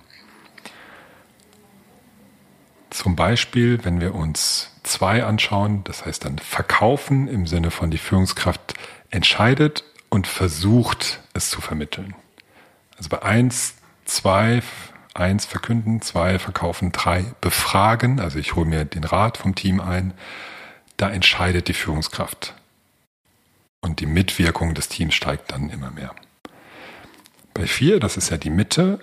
Zum 2.91 3.17
Beispiel, 3.17 3.83
wenn 3.85 4.01
wir 4.01 4.15
uns 4.15 4.71
zwei 4.83 5.25
anschauen, 5.25 5.83
das 5.85 6.05
heißt 6.05 6.25
dann 6.25 6.39
verkaufen 6.39 7.27
im 7.27 7.47
Sinne 7.47 7.71
von 7.71 7.91
die 7.91 7.99
Führungskraft 7.99 8.75
entscheidet 9.11 9.85
und 10.11 10.27
versucht 10.27 11.21
es 11.33 11.49
zu 11.49 11.63
vermitteln. 11.63 12.15
Also 12.99 13.09
bei 13.09 13.23
eins, 13.23 13.77
zwei 14.05 14.63
eins 15.15 15.45
verkünden, 15.47 16.01
zwei 16.03 16.39
verkaufen, 16.39 16.93
drei 16.93 17.25
befragen. 17.41 18.21
Also 18.21 18.39
ich 18.39 18.55
hole 18.55 18.67
mir 18.67 18.85
den 18.85 19.05
Rat 19.05 19.37
vom 19.37 19.55
Team 19.55 19.81
ein. 19.81 20.15
Da 20.97 21.11
entscheidet 21.11 21.69
die 21.69 21.75
Führungskraft. 21.75 22.55
Und 23.81 24.01
die 24.01 24.07
Mitwirkung 24.07 24.75
des 24.75 24.89
Teams 24.89 25.15
steigt 25.15 25.53
dann 25.53 25.71
immer 25.71 25.91
mehr. 25.91 26.15
Bei 27.55 27.67
vier, 27.67 28.01
das 28.01 28.17
ist 28.17 28.31
ja 28.31 28.37
die 28.39 28.51
Mitte, 28.51 29.01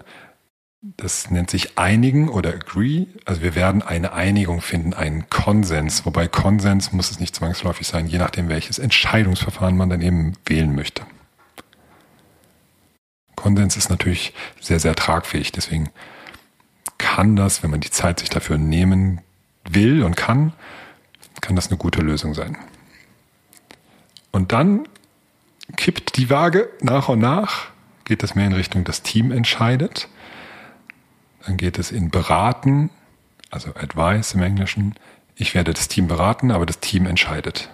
Das 0.81 1.29
nennt 1.29 1.49
sich 1.49 1.77
einigen 1.77 2.29
oder 2.29 2.53
agree. 2.53 3.07
Also 3.25 3.41
wir 3.41 3.53
werden 3.53 3.81
eine 3.81 4.13
Einigung 4.13 4.61
finden, 4.61 4.93
einen 4.93 5.29
Konsens. 5.29 6.05
Wobei 6.05 6.29
Konsens 6.29 6.93
muss 6.93 7.11
es 7.11 7.19
nicht 7.19 7.35
zwangsläufig 7.35 7.85
sein, 7.85 8.07
je 8.07 8.17
nachdem, 8.17 8.47
welches 8.47 8.79
Entscheidungsverfahren 8.79 9.75
man 9.75 9.89
dann 9.89 10.01
eben 10.01 10.33
wählen 10.45 10.73
möchte. 10.73 11.03
Konsens 13.39 13.77
ist 13.77 13.89
natürlich 13.89 14.33
sehr, 14.59 14.79
sehr 14.79 14.95
tragfähig. 14.95 15.51
Deswegen 15.51 15.89
kann 16.97 17.35
das, 17.35 17.63
wenn 17.63 17.71
man 17.71 17.79
die 17.79 17.91
Zeit 17.91 18.19
sich 18.19 18.29
dafür 18.29 18.57
nehmen 18.57 19.21
will 19.67 20.03
und 20.03 20.15
kann, 20.15 20.53
kann 21.41 21.55
das 21.55 21.67
eine 21.67 21.77
gute 21.77 22.01
Lösung 22.01 22.33
sein. 22.33 22.57
Und 24.31 24.51
dann 24.51 24.87
kippt 25.75 26.17
die 26.17 26.29
Waage 26.29 26.69
nach 26.81 27.09
und 27.09 27.19
nach, 27.19 27.67
geht 28.05 28.23
es 28.23 28.35
mehr 28.35 28.47
in 28.47 28.53
Richtung, 28.53 28.83
das 28.83 29.01
Team 29.01 29.31
entscheidet. 29.31 30.07
Dann 31.45 31.57
geht 31.57 31.79
es 31.79 31.91
in 31.91 32.09
Beraten, 32.09 32.89
also 33.49 33.69
Advice 33.75 34.33
im 34.33 34.43
Englischen. 34.43 34.95
Ich 35.35 35.55
werde 35.55 35.73
das 35.73 35.87
Team 35.87 36.07
beraten, 36.07 36.51
aber 36.51 36.65
das 36.65 36.79
Team 36.79 37.05
entscheidet. 37.05 37.69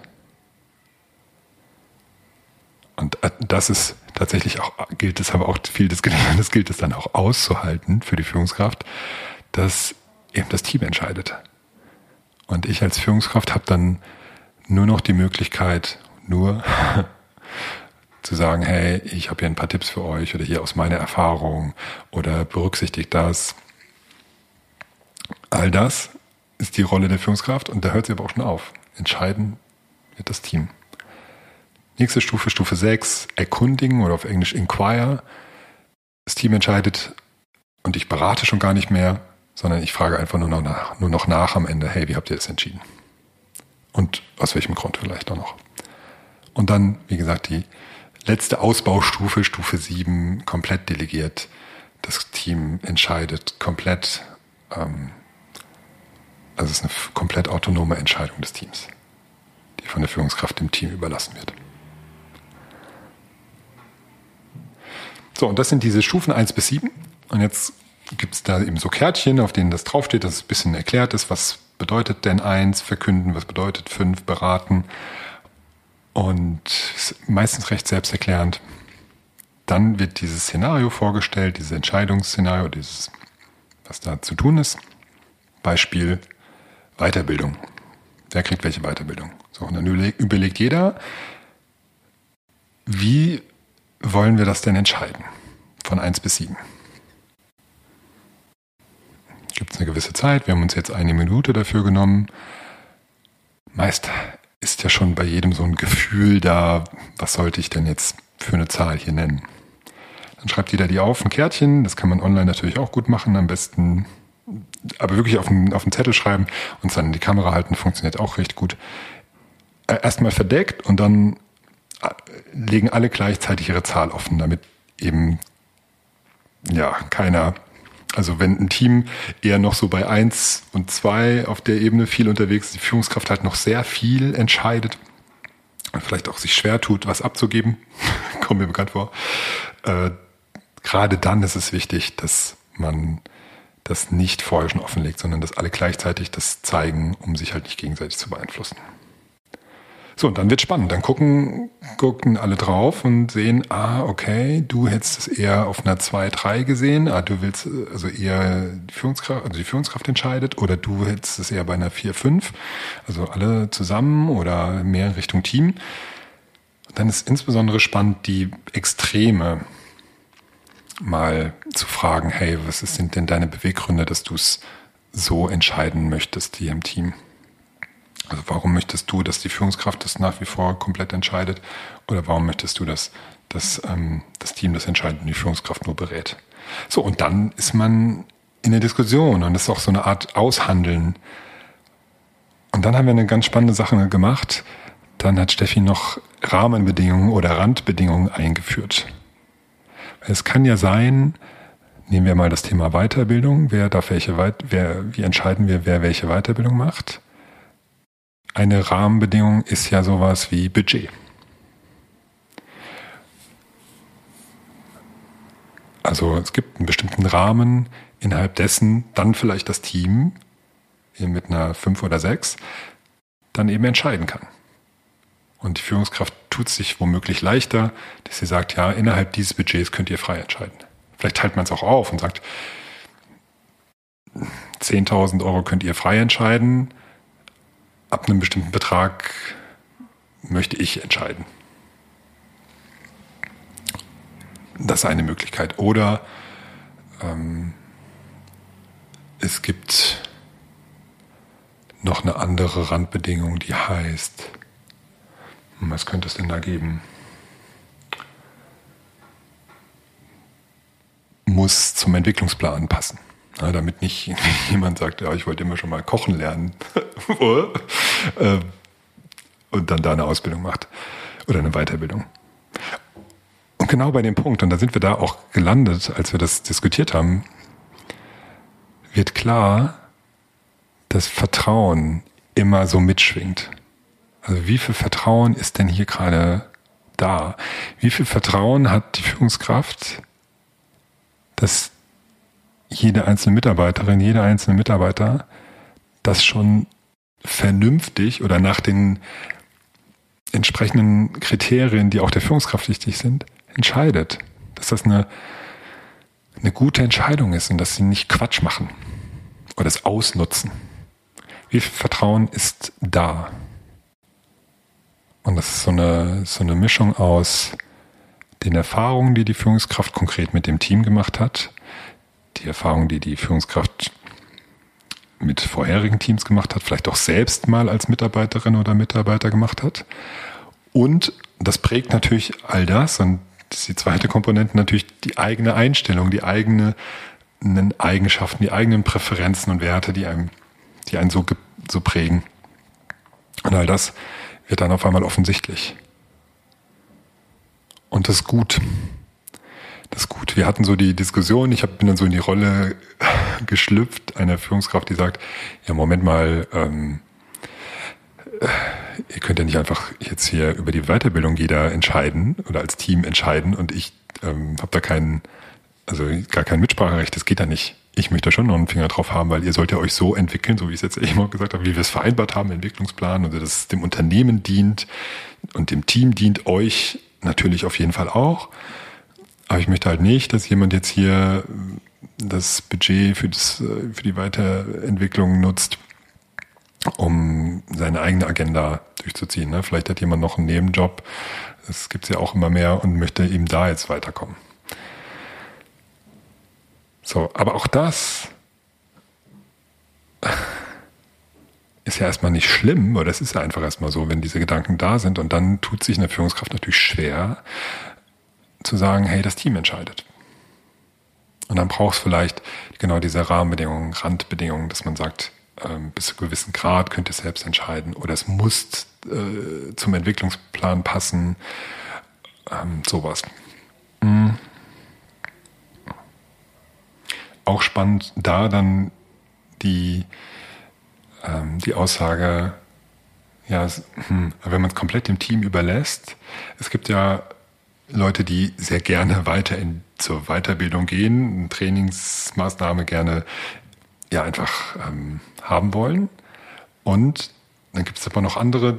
Und 2.96 3.22
äh, 3.22 3.30
das 3.40 3.70
ist 3.70 3.96
tatsächlich 4.16 4.60
auch, 4.60 4.72
gilt 4.98 5.20
es 5.20 5.30
aber 5.30 5.48
auch 5.48 5.58
viel 5.72 5.86
des 5.86 6.02
das 6.36 6.50
gilt 6.50 6.70
es 6.70 6.78
dann 6.78 6.92
auch 6.92 7.14
auszuhalten 7.14 8.02
für 8.02 8.16
die 8.16 8.24
Führungskraft, 8.24 8.84
dass 9.52 9.94
eben 10.34 10.48
das 10.48 10.62
Team 10.62 10.82
entscheidet. 10.82 11.36
Und 12.48 12.66
ich 12.66 12.82
als 12.82 12.98
Führungskraft 12.98 13.54
habe 13.54 13.64
dann 13.66 14.00
nur 14.66 14.86
noch 14.86 15.00
die 15.00 15.12
Möglichkeit, 15.12 15.98
nur 16.26 16.64
zu 18.22 18.34
sagen, 18.34 18.62
hey, 18.62 19.00
ich 19.04 19.30
habe 19.30 19.40
hier 19.40 19.48
ein 19.48 19.54
paar 19.54 19.68
Tipps 19.68 19.88
für 19.88 20.02
euch 20.02 20.34
oder 20.34 20.44
hier 20.44 20.62
aus 20.62 20.74
meiner 20.74 20.96
Erfahrung 20.96 21.74
oder 22.10 22.44
berücksichtigt 22.44 23.14
das. 23.14 23.54
All 25.50 25.70
das 25.70 26.10
ist 26.58 26.76
die 26.76 26.82
Rolle 26.82 27.08
der 27.08 27.18
Führungskraft 27.18 27.68
und 27.68 27.84
da 27.84 27.90
hört 27.90 28.06
sie 28.06 28.12
aber 28.12 28.24
auch 28.24 28.30
schon 28.30 28.42
auf. 28.42 28.72
Entscheiden 28.96 29.58
wird 30.16 30.30
das 30.30 30.42
Team. 30.42 30.68
Nächste 31.98 32.20
Stufe, 32.20 32.50
Stufe 32.50 32.76
6, 32.76 33.28
erkundigen 33.36 34.02
oder 34.02 34.12
auf 34.12 34.24
Englisch 34.24 34.52
inquire. 34.52 35.22
Das 36.26 36.34
Team 36.34 36.52
entscheidet 36.52 37.14
und 37.84 37.96
ich 37.96 38.08
berate 38.08 38.44
schon 38.44 38.58
gar 38.58 38.74
nicht 38.74 38.90
mehr, 38.90 39.20
sondern 39.54 39.82
ich 39.82 39.94
frage 39.94 40.18
einfach 40.18 40.38
nur 40.38 40.48
noch 40.48 40.60
nach, 40.60 41.00
nur 41.00 41.08
noch 41.08 41.26
nach 41.26 41.56
am 41.56 41.66
Ende, 41.66 41.88
hey, 41.88 42.06
wie 42.08 42.16
habt 42.16 42.28
ihr 42.28 42.36
das 42.36 42.48
entschieden? 42.48 42.80
Und 43.92 44.22
aus 44.38 44.54
welchem 44.54 44.74
Grund 44.74 44.98
vielleicht 44.98 45.30
auch 45.30 45.36
noch. 45.36 45.54
Und 46.52 46.68
dann, 46.68 46.98
wie 47.08 47.16
gesagt, 47.16 47.48
die 47.48 47.64
letzte 48.26 48.60
Ausbaustufe, 48.60 49.42
Stufe 49.42 49.78
7, 49.78 50.44
komplett 50.44 50.90
delegiert. 50.90 51.48
Das 52.02 52.30
Team 52.30 52.78
entscheidet 52.82 53.58
komplett. 53.58 54.22
Ähm, 54.70 55.12
also 56.56 56.70
es 56.70 56.78
ist 56.78 56.84
eine 56.84 56.92
komplett 57.14 57.48
autonome 57.48 57.96
Entscheidung 57.96 58.40
des 58.42 58.52
Teams, 58.52 58.88
die 59.80 59.86
von 59.86 60.02
der 60.02 60.08
Führungskraft 60.08 60.60
dem 60.60 60.70
Team 60.70 60.90
überlassen 60.90 61.34
wird. 61.36 61.54
So, 65.38 65.46
und 65.46 65.58
das 65.58 65.68
sind 65.68 65.82
diese 65.82 66.02
Stufen 66.02 66.32
1 66.32 66.54
bis 66.54 66.68
7. 66.68 66.90
Und 67.28 67.40
jetzt 67.40 67.74
gibt 68.16 68.34
es 68.34 68.42
da 68.42 68.60
eben 68.60 68.78
so 68.78 68.88
Kärtchen, 68.88 69.40
auf 69.40 69.52
denen 69.52 69.70
das 69.70 69.84
draufsteht, 69.84 70.24
dass 70.24 70.34
es 70.34 70.42
ein 70.42 70.48
bisschen 70.48 70.74
erklärt 70.74 71.12
ist, 71.12 71.28
was 71.28 71.58
bedeutet 71.78 72.24
denn 72.24 72.40
1 72.40 72.80
verkünden, 72.80 73.34
was 73.34 73.44
bedeutet 73.44 73.90
5 73.90 74.22
beraten 74.22 74.84
und 76.14 77.04
meistens 77.26 77.70
recht 77.70 77.86
selbsterklärend. 77.86 78.60
Dann 79.66 79.98
wird 79.98 80.20
dieses 80.20 80.44
Szenario 80.44 80.88
vorgestellt, 80.88 81.58
dieses 81.58 81.72
Entscheidungsszenario, 81.72 82.68
dieses, 82.68 83.10
was 83.84 84.00
da 84.00 84.22
zu 84.22 84.36
tun 84.36 84.56
ist. 84.56 84.78
Beispiel 85.62 86.20
Weiterbildung. 86.96 87.56
Wer 88.30 88.42
kriegt 88.42 88.64
welche 88.64 88.80
Weiterbildung? 88.80 89.32
So, 89.52 89.66
und 89.66 89.74
dann 89.74 89.86
überlegt 89.86 90.58
jeder, 90.60 90.98
wie 92.86 93.42
wollen 94.12 94.38
wir 94.38 94.44
das 94.44 94.62
denn 94.62 94.76
entscheiden? 94.76 95.24
Von 95.84 95.98
1 95.98 96.20
bis 96.20 96.36
7. 96.36 96.56
Gibt 99.54 99.72
es 99.72 99.78
eine 99.78 99.86
gewisse 99.86 100.12
Zeit? 100.12 100.46
Wir 100.46 100.54
haben 100.54 100.62
uns 100.62 100.74
jetzt 100.74 100.90
eine 100.90 101.14
Minute 101.14 101.52
dafür 101.52 101.82
genommen. 101.82 102.26
Meist 103.72 104.10
ist 104.60 104.82
ja 104.82 104.90
schon 104.90 105.14
bei 105.14 105.24
jedem 105.24 105.52
so 105.52 105.64
ein 105.64 105.76
Gefühl 105.76 106.40
da, 106.40 106.84
was 107.18 107.34
sollte 107.34 107.60
ich 107.60 107.70
denn 107.70 107.86
jetzt 107.86 108.16
für 108.38 108.54
eine 108.54 108.68
Zahl 108.68 108.98
hier 108.98 109.12
nennen. 109.12 109.42
Dann 110.38 110.48
schreibt 110.48 110.72
jeder 110.72 110.88
die 110.88 110.98
auf, 110.98 111.24
ein 111.24 111.30
Kärtchen, 111.30 111.84
das 111.84 111.96
kann 111.96 112.10
man 112.10 112.20
online 112.20 112.46
natürlich 112.46 112.78
auch 112.78 112.92
gut 112.92 113.08
machen, 113.08 113.36
am 113.36 113.46
besten, 113.46 114.06
aber 114.98 115.16
wirklich 115.16 115.38
auf 115.38 115.48
einen, 115.48 115.72
auf 115.72 115.84
einen 115.84 115.92
Zettel 115.92 116.12
schreiben 116.12 116.46
und 116.82 116.96
dann 116.96 117.06
in 117.06 117.12
die 117.12 117.18
Kamera 117.18 117.52
halten, 117.52 117.74
funktioniert 117.74 118.20
auch 118.20 118.38
recht 118.38 118.54
gut. 118.56 118.76
Äh, 119.86 120.00
erstmal 120.02 120.32
verdeckt 120.32 120.84
und 120.84 121.00
dann 121.00 121.36
legen 122.52 122.90
alle 122.90 123.08
gleichzeitig 123.08 123.68
ihre 123.68 123.82
Zahl 123.82 124.10
offen, 124.10 124.38
damit 124.38 124.60
eben 124.98 125.38
ja 126.70 126.92
keiner 127.10 127.54
also 128.16 128.40
wenn 128.40 128.58
ein 128.58 128.70
Team 128.70 129.04
eher 129.42 129.58
noch 129.58 129.74
so 129.74 129.88
bei 129.88 130.08
eins 130.08 130.62
und 130.72 130.90
zwei 130.90 131.46
auf 131.46 131.60
der 131.60 131.80
Ebene 131.80 132.06
viel 132.06 132.28
unterwegs 132.28 132.68
ist, 132.68 132.74
die 132.74 132.78
Führungskraft 132.78 133.28
halt 133.28 133.44
noch 133.44 133.54
sehr 133.54 133.84
viel 133.84 134.34
entscheidet 134.34 134.96
und 135.92 136.02
vielleicht 136.02 136.28
auch 136.28 136.38
sich 136.38 136.54
schwer 136.54 136.80
tut, 136.80 137.06
was 137.06 137.20
abzugeben, 137.20 137.76
kommt 138.40 138.60
mir 138.60 138.66
bekannt 138.66 138.90
vor. 138.90 139.12
Äh, 139.82 140.12
gerade 140.82 141.18
dann 141.18 141.42
ist 141.42 141.56
es 141.56 141.74
wichtig, 141.74 142.16
dass 142.16 142.56
man 142.76 143.20
das 143.84 144.10
nicht 144.10 144.40
vorher 144.40 144.70
schon 144.70 144.80
offenlegt, 144.80 145.18
sondern 145.18 145.42
dass 145.42 145.56
alle 145.56 145.70
gleichzeitig 145.70 146.30
das 146.30 146.62
zeigen, 146.62 147.16
um 147.20 147.36
sich 147.36 147.52
halt 147.52 147.64
nicht 147.64 147.78
gegenseitig 147.78 148.16
zu 148.16 148.30
beeinflussen. 148.30 148.76
So, 150.18 150.28
und 150.28 150.38
dann 150.38 150.48
wird 150.48 150.62
spannend. 150.62 150.90
Dann 150.92 151.02
gucken, 151.02 151.68
gucken 151.98 152.38
alle 152.38 152.56
drauf 152.56 153.04
und 153.04 153.30
sehen, 153.30 153.64
ah, 153.68 154.02
okay, 154.02 154.64
du 154.66 154.88
hättest 154.88 155.18
es 155.18 155.28
eher 155.28 155.66
auf 155.66 155.84
einer 155.84 155.98
2, 155.98 156.30
3 156.30 156.62
gesehen, 156.62 157.06
ah, 157.08 157.20
du 157.20 157.42
willst 157.42 157.68
also 157.92 158.08
eher 158.08 158.62
die 158.62 158.94
Führungskraft, 158.94 159.44
also 159.44 159.58
die 159.58 159.64
Führungskraft 159.64 160.08
entscheidet, 160.08 160.56
oder 160.56 160.78
du 160.78 161.04
hättest 161.04 161.38
es 161.38 161.50
eher 161.50 161.64
bei 161.64 161.74
einer 161.74 161.90
4, 161.90 162.14
5, 162.14 162.52
also 163.06 163.28
alle 163.28 163.70
zusammen 163.70 164.30
oder 164.30 164.82
mehr 164.84 165.08
in 165.08 165.12
Richtung 165.12 165.42
Team. 165.42 165.74
Dann 166.94 167.10
ist 167.10 167.28
insbesondere 167.28 167.78
spannend, 167.78 168.26
die 168.26 168.50
Extreme 168.72 169.66
mal 170.98 171.52
zu 171.74 171.86
fragen, 171.86 172.30
hey, 172.30 172.58
was 172.66 172.80
sind 172.80 173.16
denn 173.16 173.26
deine 173.26 173.46
Beweggründe, 173.46 174.06
dass 174.06 174.22
du 174.22 174.34
es 174.34 174.60
so 175.12 175.46
entscheiden 175.46 176.08
möchtest 176.08 176.56
hier 176.56 176.72
im 176.72 176.82
Team? 176.82 177.12
Also 178.28 178.42
warum 178.46 178.74
möchtest 178.74 179.10
du, 179.10 179.22
dass 179.22 179.40
die 179.40 179.48
Führungskraft 179.48 180.04
das 180.04 180.18
nach 180.18 180.40
wie 180.40 180.44
vor 180.44 180.78
komplett 180.78 181.12
entscheidet? 181.12 181.60
Oder 182.08 182.26
warum 182.26 182.46
möchtest 182.46 182.78
du, 182.78 182.84
dass, 182.84 183.12
dass 183.48 183.80
ähm, 183.88 184.22
das 184.38 184.54
Team 184.54 184.74
das 184.74 184.86
entscheidet 184.86 185.20
und 185.20 185.26
die 185.26 185.34
Führungskraft 185.34 185.86
nur 185.86 185.94
berät? 185.94 186.36
So, 186.88 187.00
und 187.02 187.20
dann 187.20 187.52
ist 187.56 187.74
man 187.74 188.24
in 188.62 188.72
der 188.72 188.80
Diskussion 188.80 189.42
und 189.42 189.54
das 189.54 189.62
ist 189.62 189.70
auch 189.70 189.78
so 189.78 189.90
eine 189.90 190.04
Art 190.04 190.34
Aushandeln. 190.34 191.16
Und 192.72 192.84
dann 192.84 192.96
haben 192.96 193.06
wir 193.06 193.12
eine 193.12 193.26
ganz 193.26 193.46
spannende 193.46 193.74
Sache 193.74 194.08
gemacht. 194.08 194.64
Dann 195.18 195.38
hat 195.38 195.52
Steffi 195.52 195.80
noch 195.80 196.20
Rahmenbedingungen 196.42 197.30
oder 197.30 197.58
Randbedingungen 197.58 198.28
eingeführt. 198.28 199.06
Es 200.20 200.42
kann 200.42 200.64
ja 200.64 200.76
sein, 200.76 201.34
nehmen 202.08 202.26
wir 202.26 202.34
mal 202.34 202.50
das 202.50 202.62
Thema 202.62 202.90
Weiterbildung, 202.90 203.70
wer 203.70 203.88
darf 203.88 204.10
welche, 204.10 204.36
wer, 204.36 205.16
wie 205.16 205.22
entscheiden 205.22 205.68
wir, 205.68 205.86
wer 205.86 206.02
welche 206.02 206.26
Weiterbildung 206.26 206.76
macht? 206.76 207.20
Eine 208.56 208.90
Rahmenbedingung 208.90 209.64
ist 209.64 209.90
ja 209.90 210.02
sowas 210.02 210.50
wie 210.50 210.70
Budget. 210.70 211.10
Also 216.02 216.38
es 216.38 216.54
gibt 216.54 216.78
einen 216.78 216.86
bestimmten 216.86 217.26
Rahmen, 217.26 217.90
innerhalb 218.18 218.54
dessen 218.54 219.04
dann 219.14 219.34
vielleicht 219.34 219.68
das 219.68 219.82
Team 219.82 220.32
mit 221.18 221.46
einer 221.46 221.74
5 221.74 222.02
oder 222.02 222.18
6 222.18 222.56
dann 223.52 223.68
eben 223.68 223.84
entscheiden 223.84 224.24
kann. 224.24 224.46
Und 225.58 225.76
die 225.76 225.82
Führungskraft 225.82 226.32
tut 226.48 226.70
sich 226.70 226.98
womöglich 226.98 227.42
leichter, 227.42 227.92
dass 228.24 228.38
sie 228.38 228.46
sagt, 228.46 228.76
ja, 228.76 228.90
innerhalb 228.90 229.34
dieses 229.34 229.52
Budgets 229.52 229.92
könnt 229.92 230.08
ihr 230.08 230.18
frei 230.18 230.38
entscheiden. 230.38 230.78
Vielleicht 231.18 231.36
teilt 231.36 231.56
man 231.56 231.66
es 231.66 231.72
auch 231.72 231.82
auf 231.82 232.10
und 232.10 232.22
sagt, 232.22 232.40
10.000 234.80 235.44
Euro 235.44 235.62
könnt 235.62 235.84
ihr 235.84 235.94
frei 235.94 236.18
entscheiden, 236.18 236.88
ab 238.16 238.30
einem 238.30 238.40
bestimmten 238.40 238.70
Betrag 238.70 239.34
möchte 240.42 240.76
ich 240.76 241.02
entscheiden. 241.02 241.44
Das 244.78 245.00
ist 245.00 245.04
eine 245.04 245.22
Möglichkeit. 245.22 245.78
Oder 245.78 246.22
ähm, 247.22 247.74
es 249.38 249.60
gibt 249.60 250.22
noch 252.02 252.22
eine 252.22 252.36
andere 252.36 252.90
Randbedingung, 252.90 253.58
die 253.58 253.74
heißt, 253.74 254.50
was 255.80 256.06
könnte 256.06 256.28
es 256.28 256.34
denn 256.34 256.48
da 256.48 256.58
geben? 256.58 257.02
muss 261.44 261.94
zum 261.94 262.14
Entwicklungsplan 262.14 262.86
passen. 262.86 263.18
Ja, 263.60 263.72
damit 263.72 264.02
nicht 264.02 264.30
jemand 264.70 264.98
sagt, 264.98 265.22
ja, 265.22 265.32
ich 265.32 265.46
wollte 265.46 265.64
immer 265.64 265.76
schon 265.76 265.90
mal 265.90 266.02
kochen 266.02 266.38
lernen. 266.38 266.72
Ähm, 268.38 268.60
und 269.70 269.90
dann 269.90 270.02
da 270.02 270.12
eine 270.12 270.24
Ausbildung 270.24 270.62
macht 270.62 270.88
oder 271.48 271.58
eine 271.58 271.70
Weiterbildung. 271.70 272.24
Und 273.78 273.88
genau 273.88 274.12
bei 274.12 274.22
dem 274.22 274.34
Punkt, 274.34 274.62
und 274.62 274.70
da 274.70 274.78
sind 274.78 274.94
wir 274.94 275.00
da 275.00 275.14
auch 275.14 275.36
gelandet, 275.52 276.12
als 276.16 276.32
wir 276.32 276.38
das 276.38 276.62
diskutiert 276.62 277.14
haben, 277.14 277.44
wird 279.12 279.34
klar, 279.34 279.98
dass 281.08 281.26
Vertrauen 281.26 282.22
immer 282.54 282.86
so 282.86 283.00
mitschwingt. 283.00 283.70
Also 284.42 284.66
wie 284.66 284.78
viel 284.78 284.94
Vertrauen 284.94 285.54
ist 285.54 285.78
denn 285.78 285.88
hier 285.88 286.06
gerade 286.06 286.66
da? 287.16 287.56
Wie 287.98 288.10
viel 288.10 288.26
Vertrauen 288.26 288.90
hat 288.90 289.18
die 289.18 289.22
Führungskraft, 289.22 290.22
dass 291.56 291.90
jede 292.88 293.26
einzelne 293.26 293.54
Mitarbeiterin, 293.54 294.20
jeder 294.20 294.42
einzelne 294.42 294.76
Mitarbeiter 294.76 295.46
das 296.22 296.44
schon 296.44 296.86
vernünftig 297.46 298.42
oder 298.42 298.58
nach 298.58 298.80
den 298.80 299.18
entsprechenden 300.52 301.38
Kriterien, 301.40 302.10
die 302.10 302.20
auch 302.20 302.30
der 302.30 302.42
Führungskraft 302.42 302.88
wichtig 302.88 303.18
sind, 303.18 303.46
entscheidet. 303.74 304.38
Dass 304.74 304.88
das 304.88 305.04
eine, 305.04 305.26
eine 306.60 306.72
gute 306.72 307.02
Entscheidung 307.02 307.52
ist 307.52 307.70
und 307.70 307.78
dass 307.78 307.96
sie 307.96 308.02
nicht 308.02 308.28
Quatsch 308.28 308.62
machen 308.62 308.90
oder 309.76 309.86
es 309.86 310.04
ausnutzen. 310.04 310.70
Wie 311.70 311.80
viel 311.80 311.92
Vertrauen 311.92 312.48
ist 312.48 312.92
da? 313.00 313.50
Und 315.42 315.56
das 315.56 315.68
ist 315.68 315.82
so 315.82 315.90
eine, 315.90 316.44
so 316.44 316.62
eine 316.62 316.74
Mischung 316.74 317.16
aus 317.16 317.72
den 318.64 318.74
Erfahrungen, 318.74 319.34
die 319.34 319.44
die 319.44 319.54
Führungskraft 319.54 320.12
konkret 320.12 320.54
mit 320.54 320.66
dem 320.66 320.78
Team 320.78 321.02
gemacht 321.02 321.38
hat, 321.38 321.70
die 322.56 322.66
Erfahrungen, 322.66 323.08
die 323.08 323.20
die 323.20 323.36
Führungskraft 323.36 324.12
mit 325.38 325.60
vorherigen 325.60 326.18
Teams 326.18 326.44
gemacht 326.44 326.74
hat, 326.74 326.82
vielleicht 326.82 327.08
auch 327.08 327.16
selbst 327.16 327.68
mal 327.68 327.88
als 327.88 328.08
Mitarbeiterin 328.08 328.76
oder 328.76 328.94
Mitarbeiter 328.94 329.50
gemacht 329.50 329.82
hat. 329.82 330.04
Und 330.92 331.32
das 331.58 331.78
prägt 331.78 332.12
natürlich 332.12 332.52
all 332.66 332.86
das 332.86 333.20
und 333.20 333.40
das 333.68 333.80
ist 333.80 333.88
die 333.88 333.96
zweite 333.96 334.28
Komponente 334.28 334.76
natürlich 334.76 335.06
die 335.20 335.38
eigene 335.38 335.74
Einstellung, 335.74 336.30
die 336.30 336.42
eigenen 336.42 336.94
Eigenschaften, 337.98 338.62
die 338.62 338.72
eigenen 338.72 339.02
Präferenzen 339.02 339.72
und 339.72 339.80
Werte, 339.80 340.12
die 340.12 340.26
einem, 340.26 340.50
die 341.08 341.18
einen 341.18 341.30
so, 341.30 341.44
so 341.90 342.00
prägen. 342.00 342.44
Und 343.64 343.74
all 343.74 343.86
das 343.86 344.12
wird 344.68 344.80
dann 344.80 344.92
auf 344.92 345.04
einmal 345.04 345.24
offensichtlich. 345.24 345.96
Und 348.08 348.28
das 348.28 348.36
ist 348.36 348.44
gut. 348.44 348.80
Das 350.16 350.22
ist 350.22 350.28
gut. 350.30 350.56
Wir 350.56 350.64
hatten 350.64 350.82
so 350.82 350.96
die 350.96 351.12
Diskussion, 351.12 351.70
ich 351.72 351.82
hab, 351.82 351.98
bin 351.98 352.08
dann 352.08 352.16
so 352.16 352.24
in 352.24 352.30
die 352.30 352.38
Rolle 352.38 352.96
geschlüpft, 353.66 354.38
einer 354.38 354.56
Führungskraft, 354.56 355.10
die 355.10 355.14
sagt, 355.14 355.38
ja, 355.86 355.92
Moment 355.92 356.24
mal, 356.24 356.66
ähm, 356.72 357.20
äh, 358.62 358.66
ihr 359.28 359.40
könnt 359.40 359.58
ja 359.58 359.66
nicht 359.66 359.76
einfach 359.76 360.12
jetzt 360.18 360.46
hier 360.46 360.74
über 360.74 360.90
die 360.90 361.02
Weiterbildung 361.02 361.56
jeder 361.56 361.92
entscheiden 361.92 362.56
oder 362.66 362.80
als 362.80 362.96
Team 362.96 363.24
entscheiden 363.24 363.74
und 363.74 363.92
ich 363.92 364.14
ähm, 364.42 364.76
habe 364.78 364.88
da 364.90 365.00
keinen, 365.00 365.42
also 366.06 366.24
gar 366.50 366.64
kein 366.64 366.80
Mitspracherecht, 366.80 367.36
das 367.36 367.44
geht 367.44 367.60
da 367.60 367.66
nicht. 367.66 367.94
Ich 368.14 368.30
möchte 368.30 368.50
schon 368.52 368.68
noch 368.68 368.74
einen 368.74 368.88
Finger 368.88 369.08
drauf 369.08 369.32
haben, 369.32 369.50
weil 369.50 369.64
ihr 369.64 369.74
sollt 369.74 369.92
ja 369.92 369.98
euch 369.98 370.14
so 370.14 370.34
entwickeln, 370.34 370.78
so 370.78 370.88
wie 370.88 370.94
ich 370.94 371.02
es 371.02 371.14
jetzt 371.14 371.18
eben 371.18 371.38
auch 371.40 371.50
gesagt 371.50 371.74
habe, 371.74 371.84
wie 371.84 371.94
wir 371.94 372.00
es 372.00 372.08
vereinbart 372.08 372.54
haben, 372.54 372.70
Entwicklungsplan, 372.70 373.44
also 373.44 373.58
dass 373.58 373.80
es 373.80 373.88
dem 373.88 374.02
Unternehmen 374.02 374.62
dient 374.62 375.06
und 375.74 375.90
dem 375.90 376.06
Team 376.06 376.34
dient, 376.34 376.64
euch 376.64 377.18
natürlich 377.42 377.84
auf 377.84 377.98
jeden 377.98 378.12
Fall 378.12 378.30
auch. 378.30 378.70
Aber 379.68 379.80
ich 379.80 379.88
möchte 379.88 380.08
halt 380.08 380.20
nicht, 380.20 380.52
dass 380.52 380.68
jemand 380.68 380.92
jetzt 380.92 381.08
hier 381.08 381.64
das 382.38 382.82
Budget 382.82 383.36
für, 383.36 383.48
das, 383.48 383.82
für 384.12 384.22
die 384.22 384.36
Weiterentwicklung 384.36 385.60
nutzt, 385.60 385.98
um 387.16 387.82
seine 387.94 388.20
eigene 388.20 388.46
Agenda 388.46 389.00
durchzuziehen. 389.22 389.70
Ne? 389.70 389.82
Vielleicht 389.82 390.10
hat 390.10 390.20
jemand 390.20 390.42
noch 390.42 390.58
einen 390.58 390.66
Nebenjob, 390.66 391.22
das 391.86 392.08
gibt's 392.08 392.28
ja 392.28 392.38
auch 392.38 392.54
immer 392.54 392.70
mehr 392.70 393.02
und 393.02 393.16
möchte 393.16 393.44
eben 393.44 393.66
da 393.66 393.88
jetzt 393.88 394.08
weiterkommen. 394.08 394.56
So, 397.22 397.50
aber 397.54 397.74
auch 397.74 397.86
das 397.86 398.48
ist 402.04 402.20
ja 402.20 402.26
erstmal 402.26 402.52
nicht 402.52 402.68
schlimm, 402.68 403.16
oder 403.16 403.30
es 403.30 403.40
ist 403.40 403.54
ja 403.54 403.60
einfach 403.60 403.82
erstmal 403.82 404.12
so, 404.12 404.28
wenn 404.28 404.40
diese 404.40 404.60
Gedanken 404.60 404.96
da 404.96 405.18
sind 405.18 405.38
und 405.38 405.52
dann 405.52 405.80
tut 405.80 406.04
sich 406.04 406.18
eine 406.18 406.28
Führungskraft 406.28 406.72
natürlich 406.72 406.98
schwer, 406.98 407.64
zu 408.86 408.96
sagen, 408.96 409.24
hey, 409.24 409.42
das 409.42 409.56
Team 409.56 409.76
entscheidet. 409.76 410.24
Und 411.68 411.76
dann 411.76 411.88
brauchst 411.88 412.20
du 412.20 412.24
vielleicht 412.24 412.62
genau 412.98 413.18
diese 413.18 413.50
Rahmenbedingungen, 413.50 414.12
Randbedingungen, 414.12 414.88
dass 414.88 415.04
man 415.04 415.16
sagt, 415.16 415.52
ähm, 415.84 416.10
bis 416.12 416.26
zu 416.26 416.32
einem 416.32 416.48
gewissen 416.48 416.72
Grad 416.72 417.10
könnt 417.10 417.28
ihr 417.28 417.34
selbst 417.34 417.66
entscheiden 417.66 418.14
oder 418.14 418.32
es 418.32 418.46
muss 418.46 419.06
äh, 419.26 419.94
zum 419.96 420.14
Entwicklungsplan 420.14 421.02
passen, 421.02 421.56
ähm, 422.70 423.02
sowas. 423.06 423.42
Mhm. 424.22 424.58
Auch 427.64 427.82
spannend 427.82 428.32
da 428.36 428.68
dann 428.68 429.10
die, 429.82 430.24
ähm, 431.44 431.78
die 431.80 431.94
Aussage, 431.94 432.74
ja, 433.68 433.88
hm, 434.28 434.52
wenn 434.62 434.80
man 434.80 434.90
es 434.90 434.94
komplett 434.94 435.26
dem 435.26 435.40
Team 435.40 435.62
überlässt, 435.62 436.36
es 436.78 436.90
gibt 436.90 437.08
ja 437.08 437.42
Leute, 438.08 438.44
die 438.44 438.72
sehr 438.76 439.00
gerne 439.00 439.46
weiter 439.46 439.76
in, 439.76 440.02
zur 440.18 440.44
Weiterbildung 440.46 441.06
gehen, 441.06 441.58
eine 441.58 441.68
Trainingsmaßnahme 441.68 443.04
gerne 443.04 443.44
ja 444.32 444.42
einfach 444.42 444.96
ähm, 445.08 445.40
haben 445.62 445.94
wollen. 445.94 446.28
Und 447.04 447.50
dann 447.92 448.04
gibt 448.04 448.18
es 448.18 448.26
aber 448.26 448.40
noch 448.40 448.56
andere, 448.56 448.98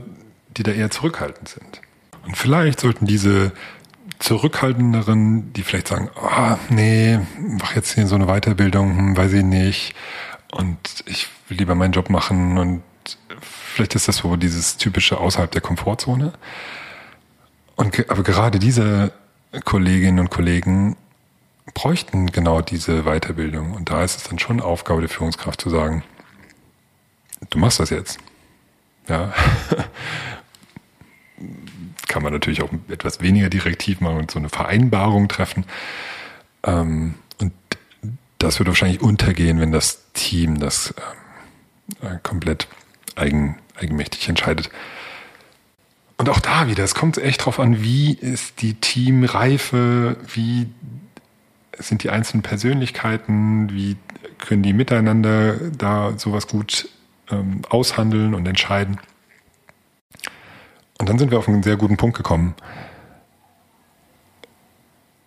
die 0.58 0.64
da 0.64 0.72
eher 0.72 0.90
zurückhaltend 0.90 1.50
sind. 1.50 1.82
Und 2.26 2.36
vielleicht 2.36 2.80
sollten 2.80 3.06
diese 3.06 3.52
zurückhaltenderen, 4.20 5.54
die 5.54 5.64
vielleicht 5.64 5.88
sagen, 5.88 6.10
ah, 6.16 6.56
oh, 6.56 6.58
nee, 6.74 7.20
mach 7.40 7.76
jetzt 7.76 7.94
hier 7.94 8.08
so 8.08 8.16
eine 8.16 8.26
Weiterbildung, 8.26 8.98
hm, 8.98 9.18
weiß 9.18 9.34
ich 9.34 9.44
nicht. 9.44 9.96
Und 10.52 10.78
ich 11.06 11.28
will 11.48 11.58
lieber 11.58 11.76
meinen 11.76 11.92
Job 11.92 12.10
machen 12.10 12.58
und 12.58 12.82
vielleicht 13.42 13.96
ist 13.96 14.08
das 14.08 14.18
so 14.18 14.36
dieses 14.36 14.78
typische 14.78 15.18
außerhalb 15.18 15.52
der 15.52 15.62
Komfortzone. 15.62 16.34
Und 17.78 18.10
aber 18.10 18.24
gerade 18.24 18.60
diese 18.60 19.14
Kolleginnen 19.64 20.20
und 20.20 20.30
Kollegen 20.30 20.98
bräuchten 21.74 22.28
genau 22.28 22.62
diese 22.62 23.04
Weiterbildung. 23.04 23.74
Und 23.74 23.90
da 23.90 24.04
ist 24.04 24.18
es 24.18 24.24
dann 24.24 24.40
schon 24.40 24.60
Aufgabe 24.60 25.00
der 25.02 25.10
Führungskraft 25.10 25.62
zu 25.62 25.70
sagen, 25.70 26.04
du 27.50 27.60
machst 27.60 27.80
das 27.80 27.92
jetzt. 27.92 28.18
Ja. 29.08 29.34
Kann 32.08 32.24
man 32.24 32.34
natürlich 32.34 32.64
auch 32.64 32.72
etwas 32.90 33.22
weniger 33.22 33.50
direktiv 33.50 34.02
machen 34.02 34.18
und 34.18 34.32
so 34.32 34.40
eine 34.40 34.50
Vereinbarung 34.50 35.28
treffen. 35.28 35.66
Ähm, 36.64 37.14
und 37.40 37.54
das 38.40 38.60
würde 38.60 38.72
wahrscheinlich 38.72 39.02
untergehen, 39.02 39.60
wenn 39.60 39.72
das 39.72 40.12
Team 40.14 40.60
das 40.60 40.96
ähm, 42.02 42.10
äh, 42.10 42.18
komplett 42.24 42.68
eigen, 43.16 43.60
eigenmächtig 43.76 44.28
entscheidet. 44.30 44.72
Und 46.18 46.30
auch 46.30 46.40
da 46.40 46.68
wieder, 46.68 46.84
es 46.84 46.96
kommt 46.96 47.18
echt 47.20 47.46
drauf 47.46 47.60
an, 47.60 47.82
wie 47.82 48.14
ist 48.14 48.62
die 48.62 48.74
Teamreife, 48.74 50.18
wie 50.34 50.68
sind 51.78 52.04
die 52.04 52.10
einzelnen 52.10 52.42
Persönlichkeiten, 52.42 53.72
wie 53.72 53.98
können 54.40 54.64
die 54.64 54.74
miteinander 54.74 55.56
da 55.72 56.18
sowas 56.18 56.48
gut 56.48 56.90
ähm, 57.30 57.62
aushandeln 57.70 58.34
und 58.34 58.48
entscheiden. 58.48 59.00
Und 60.98 61.10
dann 61.10 61.20
sind 61.20 61.30
wir 61.30 61.38
auf 61.38 61.48
einen 61.48 61.64
sehr 61.64 61.78
guten 61.78 61.98
Punkt 61.98 62.18
gekommen. 62.18 62.56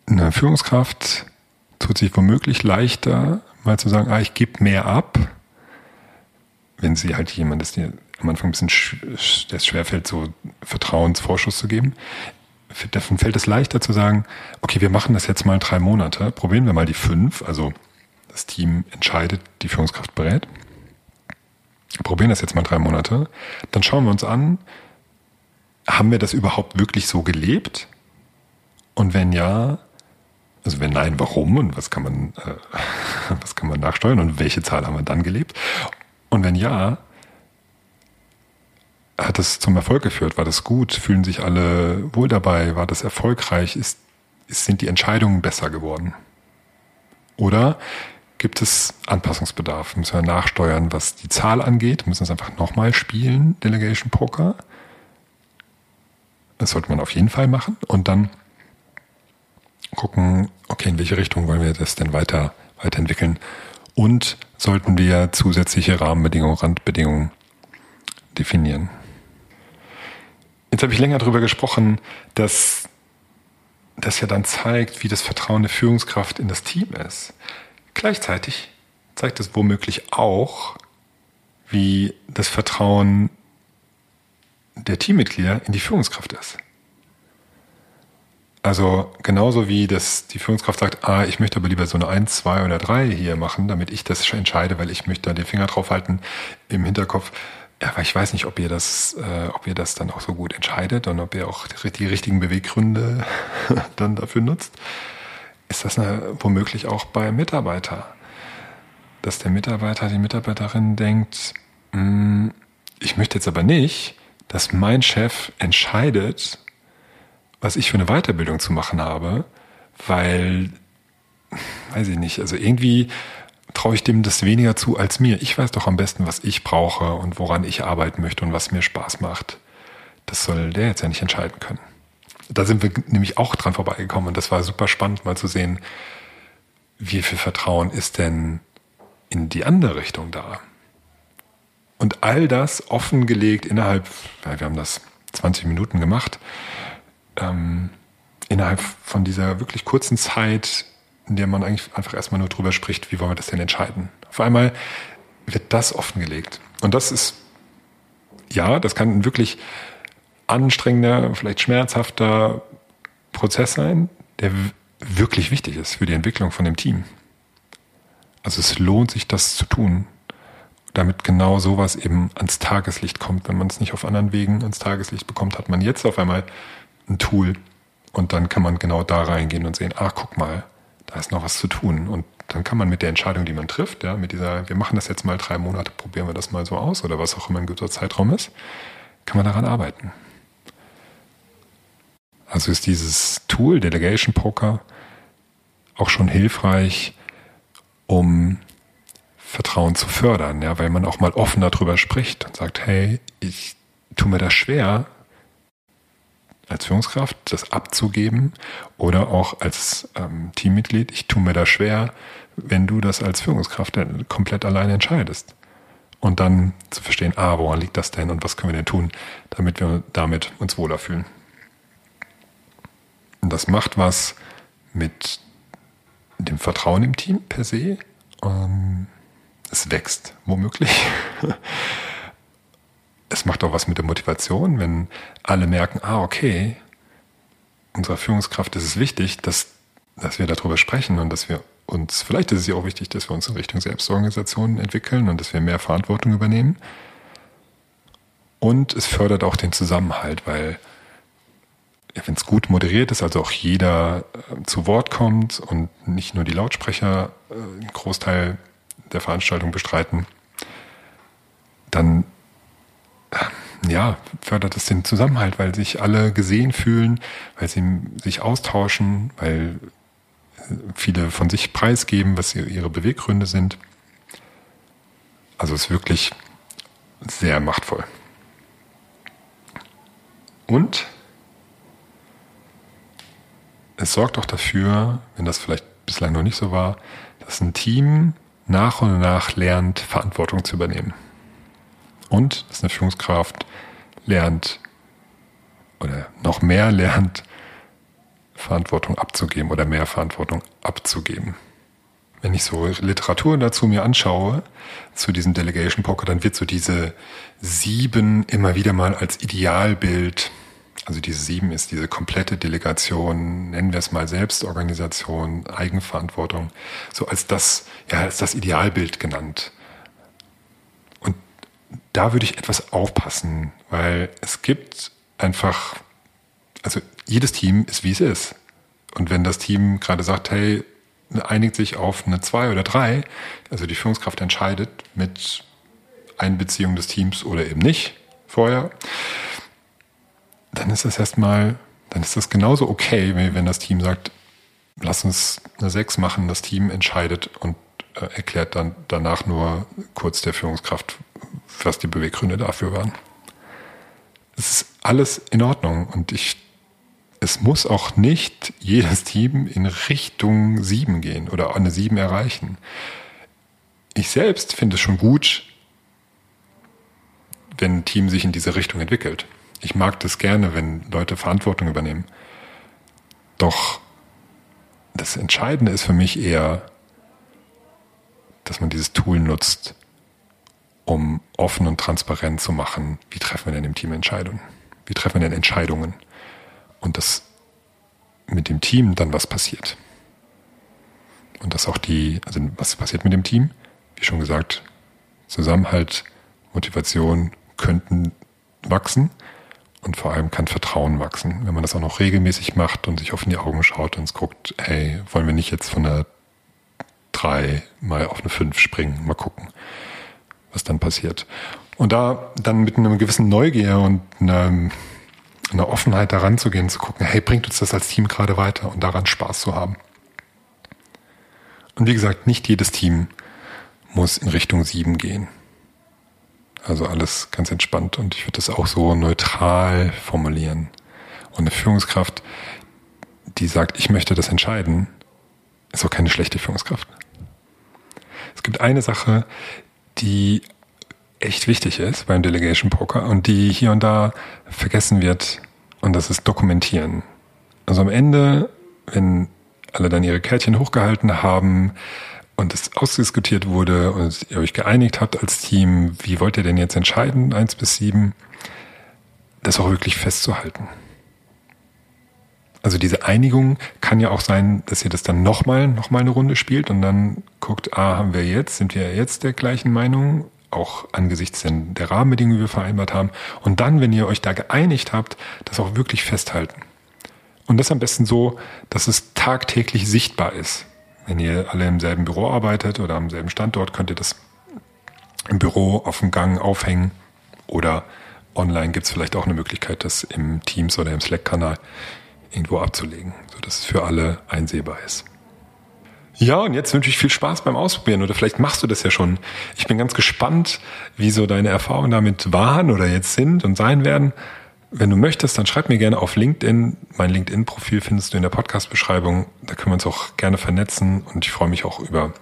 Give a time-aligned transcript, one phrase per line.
[0.06, 1.26] Eine Führungskraft
[1.78, 5.18] tut sich womöglich leichter, mal zu sagen, ah, ich gebe mehr ab,
[6.78, 7.92] wenn sie halt jemand ist, der
[8.22, 11.94] am Anfang ein bisschen der es schwerfällt, so Vertrauensvorschuss zu geben.
[12.92, 14.24] Davon fällt es leichter zu sagen,
[14.60, 17.72] okay, wir machen das jetzt mal drei Monate, probieren wir mal die fünf, also
[18.28, 20.46] das Team entscheidet, die Führungskraft berät.
[22.04, 23.28] Probieren das jetzt mal drei Monate.
[23.72, 24.58] Dann schauen wir uns an,
[25.88, 27.88] haben wir das überhaupt wirklich so gelebt?
[28.94, 29.78] Und wenn ja,
[30.64, 32.54] also wenn nein, warum und was kann man, äh,
[33.40, 35.54] was kann man nachsteuern und welche Zahl haben wir dann gelebt?
[36.28, 36.98] Und wenn ja,
[39.26, 40.36] hat es zum Erfolg geführt?
[40.36, 40.92] War das gut?
[40.92, 42.74] Fühlen sich alle wohl dabei?
[42.76, 43.76] War das erfolgreich?
[43.76, 43.98] Ist,
[44.48, 46.14] sind die Entscheidungen besser geworden?
[47.36, 47.78] Oder
[48.38, 49.96] gibt es Anpassungsbedarf?
[49.96, 52.06] Müssen wir nachsteuern, was die Zahl angeht?
[52.06, 54.56] Müssen wir es einfach nochmal spielen, Delegation Poker?
[56.58, 57.76] Das sollte man auf jeden Fall machen.
[57.86, 58.30] Und dann
[59.96, 63.38] gucken, okay, in welche Richtung wollen wir das denn weiter, weiterentwickeln?
[63.94, 67.30] Und sollten wir zusätzliche Rahmenbedingungen, Randbedingungen
[68.38, 68.88] definieren?
[70.70, 72.00] Jetzt habe ich länger darüber gesprochen,
[72.34, 72.88] dass
[73.96, 77.34] das ja dann zeigt, wie das Vertrauen der Führungskraft in das Team ist.
[77.94, 78.70] Gleichzeitig
[79.14, 80.76] zeigt es womöglich auch,
[81.68, 83.30] wie das Vertrauen
[84.74, 86.56] der Teammitglieder in die Führungskraft ist.
[88.62, 92.36] Also genauso wie das die Führungskraft sagt, ah, ich möchte aber lieber so eine 1,
[92.36, 95.66] 2 oder 3 hier machen, damit ich das entscheide, weil ich möchte da den Finger
[95.66, 96.20] drauf halten
[96.68, 97.32] im Hinterkopf.
[97.82, 100.34] Ja, aber ich weiß nicht, ob ihr das, äh, ob ihr das dann auch so
[100.34, 103.24] gut entscheidet und ob ihr auch die, die richtigen Beweggründe
[103.96, 104.74] dann dafür nutzt.
[105.68, 108.14] Ist das eine, womöglich auch bei Mitarbeiter?
[109.22, 111.54] Dass der Mitarbeiter, die Mitarbeiterin denkt,
[111.92, 112.52] hm,
[113.00, 114.14] ich möchte jetzt aber nicht,
[114.48, 116.58] dass mein Chef entscheidet,
[117.60, 119.44] was ich für eine Weiterbildung zu machen habe,
[120.06, 120.70] weil,
[121.92, 123.08] weiß ich nicht, also irgendwie
[123.74, 125.40] traue ich dem das weniger zu als mir.
[125.42, 128.72] Ich weiß doch am besten, was ich brauche und woran ich arbeiten möchte und was
[128.72, 129.58] mir Spaß macht.
[130.26, 131.80] Das soll der jetzt ja nicht entscheiden können.
[132.48, 135.78] Da sind wir nämlich auch dran vorbeigekommen und das war super spannend mal zu sehen,
[136.98, 138.60] wie viel Vertrauen ist denn
[139.28, 140.60] in die andere Richtung da.
[141.98, 144.08] Und all das offengelegt innerhalb,
[144.42, 145.00] weil wir haben das
[145.32, 146.38] 20 Minuten gemacht,
[147.36, 147.90] ähm,
[148.48, 150.86] innerhalb von dieser wirklich kurzen Zeit,
[151.30, 154.08] in der man eigentlich einfach erstmal nur drüber spricht, wie wollen wir das denn entscheiden.
[154.28, 154.72] Auf einmal
[155.46, 156.60] wird das offengelegt.
[156.82, 157.36] Und das ist,
[158.52, 159.56] ja, das kann ein wirklich
[160.48, 162.62] anstrengender, vielleicht schmerzhafter
[163.32, 164.50] Prozess sein, der
[164.98, 167.04] wirklich wichtig ist für die Entwicklung von dem Team.
[168.42, 170.06] Also es lohnt sich, das zu tun,
[170.94, 173.48] damit genau sowas eben ans Tageslicht kommt.
[173.48, 176.42] Wenn man es nicht auf anderen Wegen ans Tageslicht bekommt, hat man jetzt auf einmal
[177.08, 177.52] ein Tool
[178.12, 180.64] und dann kann man genau da reingehen und sehen, ach, guck mal,
[181.10, 182.08] da ist noch was zu tun.
[182.08, 184.96] Und dann kann man mit der Entscheidung, die man trifft, ja, mit dieser, wir machen
[184.96, 187.58] das jetzt mal drei Monate, probieren wir das mal so aus oder was auch immer
[187.58, 188.50] ein guter Zeitraum ist,
[189.26, 190.12] kann man daran arbeiten.
[192.46, 194.80] Also ist dieses Tool Delegation Poker
[195.94, 197.14] auch schon hilfreich,
[198.06, 198.58] um
[199.38, 203.76] Vertrauen zu fördern, ja, weil man auch mal offen darüber spricht und sagt, hey, ich
[204.16, 205.06] tue mir das schwer,
[206.70, 208.52] als Führungskraft das abzugeben
[208.96, 212.12] oder auch als ähm, Teammitglied, ich tue mir das schwer,
[212.56, 215.54] wenn du das als Führungskraft komplett alleine entscheidest.
[216.20, 219.10] Und dann zu verstehen, ah, woran liegt das denn und was können wir denn tun,
[219.48, 221.24] damit wir damit uns wohler fühlen.
[223.40, 224.34] Und das macht was
[224.92, 225.40] mit
[226.38, 227.98] dem Vertrauen im Team per se.
[228.42, 229.06] Ähm,
[229.70, 230.90] es wächst womöglich.
[233.40, 235.08] es macht auch was mit der Motivation, wenn
[235.42, 236.76] alle merken, ah, okay,
[237.94, 239.68] unserer Führungskraft ist es wichtig, dass,
[240.16, 243.30] dass wir darüber sprechen und dass wir uns, vielleicht ist es ja auch wichtig, dass
[243.30, 246.76] wir uns in Richtung Selbstorganisation entwickeln und dass wir mehr Verantwortung übernehmen.
[248.58, 250.78] Und es fördert auch den Zusammenhalt, weil
[252.26, 256.44] wenn es gut moderiert ist, also auch jeder äh, zu Wort kommt und nicht nur
[256.44, 258.58] die Lautsprecher äh, einen Großteil
[259.12, 260.26] der Veranstaltung bestreiten,
[261.90, 262.24] dann
[263.88, 267.20] ja, fördert es den Zusammenhalt, weil sich alle gesehen fühlen,
[267.58, 267.82] weil sie
[268.22, 269.78] sich austauschen, weil
[270.94, 273.78] viele von sich preisgeben, was ihre Beweggründe sind.
[275.58, 276.30] Also es ist wirklich
[277.28, 278.04] sehr machtvoll.
[280.66, 281.06] Und
[283.96, 286.96] es sorgt auch dafür, wenn das vielleicht bislang noch nicht so war,
[287.40, 288.34] dass ein Team
[288.66, 291.12] nach und nach lernt, Verantwortung zu übernehmen.
[292.30, 293.66] Und dass eine Führungskraft
[294.24, 294.80] lernt
[296.00, 297.42] oder noch mehr lernt,
[298.54, 301.54] Verantwortung abzugeben oder mehr Verantwortung abzugeben.
[302.40, 304.62] Wenn ich so Literatur dazu mir anschaue,
[305.14, 307.12] zu diesem Delegation Poker, dann wird so diese
[307.60, 310.50] sieben immer wieder mal als Idealbild
[311.06, 316.70] also diese sieben ist diese komplette Delegation, nennen wir es mal Selbstorganisation, Eigenverantwortung,
[317.12, 319.72] so als das, ja, als das Idealbild genannt.
[322.12, 325.96] Da würde ich etwas aufpassen, weil es gibt einfach,
[326.82, 328.54] also jedes Team ist wie es ist.
[329.14, 330.84] Und wenn das Team gerade sagt, hey,
[331.48, 333.22] einigt sich auf eine zwei oder drei,
[333.70, 335.64] also die Führungskraft entscheidet mit
[336.38, 338.14] Einbeziehung des Teams oder eben nicht
[338.46, 338.90] vorher,
[340.72, 341.76] dann ist das erstmal,
[342.10, 344.30] dann ist das genauso okay, wenn das Team sagt,
[345.00, 347.76] lass uns eine 6 machen, das Team entscheidet und
[348.14, 351.18] äh, erklärt dann danach nur kurz der Führungskraft,
[351.82, 353.12] was die Beweggründe dafür waren.
[354.56, 356.56] Es ist alles in Ordnung und ich,
[357.40, 362.76] es muss auch nicht jedes Team in Richtung 7 gehen oder eine 7 erreichen.
[364.14, 365.64] Ich selbst finde es schon gut,
[367.78, 369.46] wenn ein Team sich in diese Richtung entwickelt.
[369.80, 372.26] Ich mag das gerne, wenn Leute Verantwortung übernehmen.
[373.56, 374.00] Doch
[375.14, 376.82] das Entscheidende ist für mich eher,
[378.64, 379.94] dass man dieses Tool nutzt,
[381.10, 384.60] um offen und transparent zu machen, wie treffen wir denn im Team Entscheidungen?
[385.06, 386.14] Wie treffen wir denn Entscheidungen?
[387.00, 387.42] Und dass
[388.46, 389.96] mit dem Team dann was passiert.
[391.62, 393.70] Und dass auch die, also was passiert mit dem Team?
[394.16, 394.82] Wie schon gesagt,
[395.46, 396.24] Zusammenhalt,
[396.72, 398.32] Motivation könnten
[398.82, 399.30] wachsen
[400.02, 403.32] und vor allem kann Vertrauen wachsen, wenn man das auch noch regelmäßig macht und sich
[403.32, 406.26] in die Augen schaut und guckt, hey, wollen wir nicht jetzt von einer
[407.32, 409.68] drei mal auf eine fünf springen, mal gucken,
[410.72, 411.46] was dann passiert.
[411.96, 414.90] Und da dann mit einer gewissen Neugier und einer,
[415.72, 418.90] einer Offenheit daran zu gehen, zu gucken, hey, bringt uns das als Team gerade weiter
[418.90, 419.96] und daran Spaß zu haben.
[421.96, 423.28] Und wie gesagt, nicht jedes Team
[424.14, 425.48] muss in Richtung sieben gehen.
[426.82, 430.88] Also alles ganz entspannt und ich würde das auch so neutral formulieren.
[431.50, 432.42] Und eine Führungskraft,
[433.58, 435.08] die sagt, ich möchte das entscheiden,
[435.92, 437.06] ist auch keine schlechte Führungskraft.
[438.54, 439.44] Es gibt eine Sache,
[440.20, 440.62] die
[441.38, 444.32] echt wichtig ist beim Delegation Poker und die hier und da
[444.66, 445.62] vergessen wird
[446.00, 447.22] und das ist Dokumentieren.
[447.86, 448.70] Also am Ende,
[449.06, 449.48] wenn
[449.92, 451.92] alle dann ihre Kärtchen hochgehalten haben,
[452.60, 456.76] und es ausdiskutiert wurde und ihr euch geeinigt habt als Team, wie wollt ihr denn
[456.76, 458.34] jetzt entscheiden, eins bis sieben,
[459.62, 460.86] das auch wirklich festzuhalten.
[462.82, 466.56] Also diese Einigung kann ja auch sein, dass ihr das dann nochmal, nochmal eine Runde
[466.56, 471.08] spielt und dann guckt, ah, haben wir jetzt, sind wir jetzt der gleichen Meinung, auch
[471.12, 473.30] angesichts der Rahmenbedingungen, die wir vereinbart haben.
[473.62, 476.80] Und dann, wenn ihr euch da geeinigt habt, das auch wirklich festhalten.
[477.66, 480.86] Und das am besten so, dass es tagtäglich sichtbar ist.
[481.26, 484.36] Wenn ihr alle im selben Büro arbeitet oder am selben Standort, könnt ihr das
[485.48, 487.10] im Büro auf dem Gang aufhängen
[487.66, 488.04] oder
[488.54, 491.78] online gibt es vielleicht auch eine Möglichkeit, das im Teams oder im Slack-Kanal
[492.50, 495.24] irgendwo abzulegen, sodass es für alle einsehbar ist.
[496.36, 499.10] Ja, und jetzt wünsche ich viel Spaß beim Ausprobieren oder vielleicht machst du das ja
[499.10, 499.38] schon.
[499.76, 500.80] Ich bin ganz gespannt,
[501.18, 504.32] wie so deine Erfahrungen damit waren oder jetzt sind und sein werden.
[504.90, 506.96] Wenn du möchtest, dann schreib mir gerne auf LinkedIn.
[507.16, 509.46] Mein LinkedIn-Profil findest du in der Podcast-Beschreibung.
[509.62, 512.32] Da können wir uns auch gerne vernetzen und ich freue mich auch über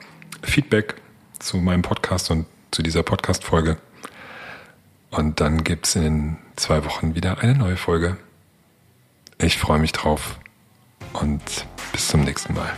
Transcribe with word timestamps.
Feedback 0.42 0.94
zu 1.40 1.57
meinem 1.57 1.83
Podcast 1.83 2.31
und 2.31 2.47
zu 2.71 2.85
dieser 2.85 3.03
Podcast-Folge. 3.03 3.79
Und 5.11 5.40
dann 5.40 5.64
gibt's 5.64 5.97
in 5.97 6.37
zwei 6.55 6.85
Wochen 6.85 7.16
wieder 7.16 7.38
eine 7.40 7.55
neue 7.55 7.77
Folge. 7.77 8.16
Ich 9.40 9.57
freue 9.57 9.79
mich 9.79 9.92
drauf 9.92 10.37
und 11.12 11.40
bis 11.92 12.09
zum 12.09 12.24
nächsten 12.24 12.55
Mal. 12.55 12.72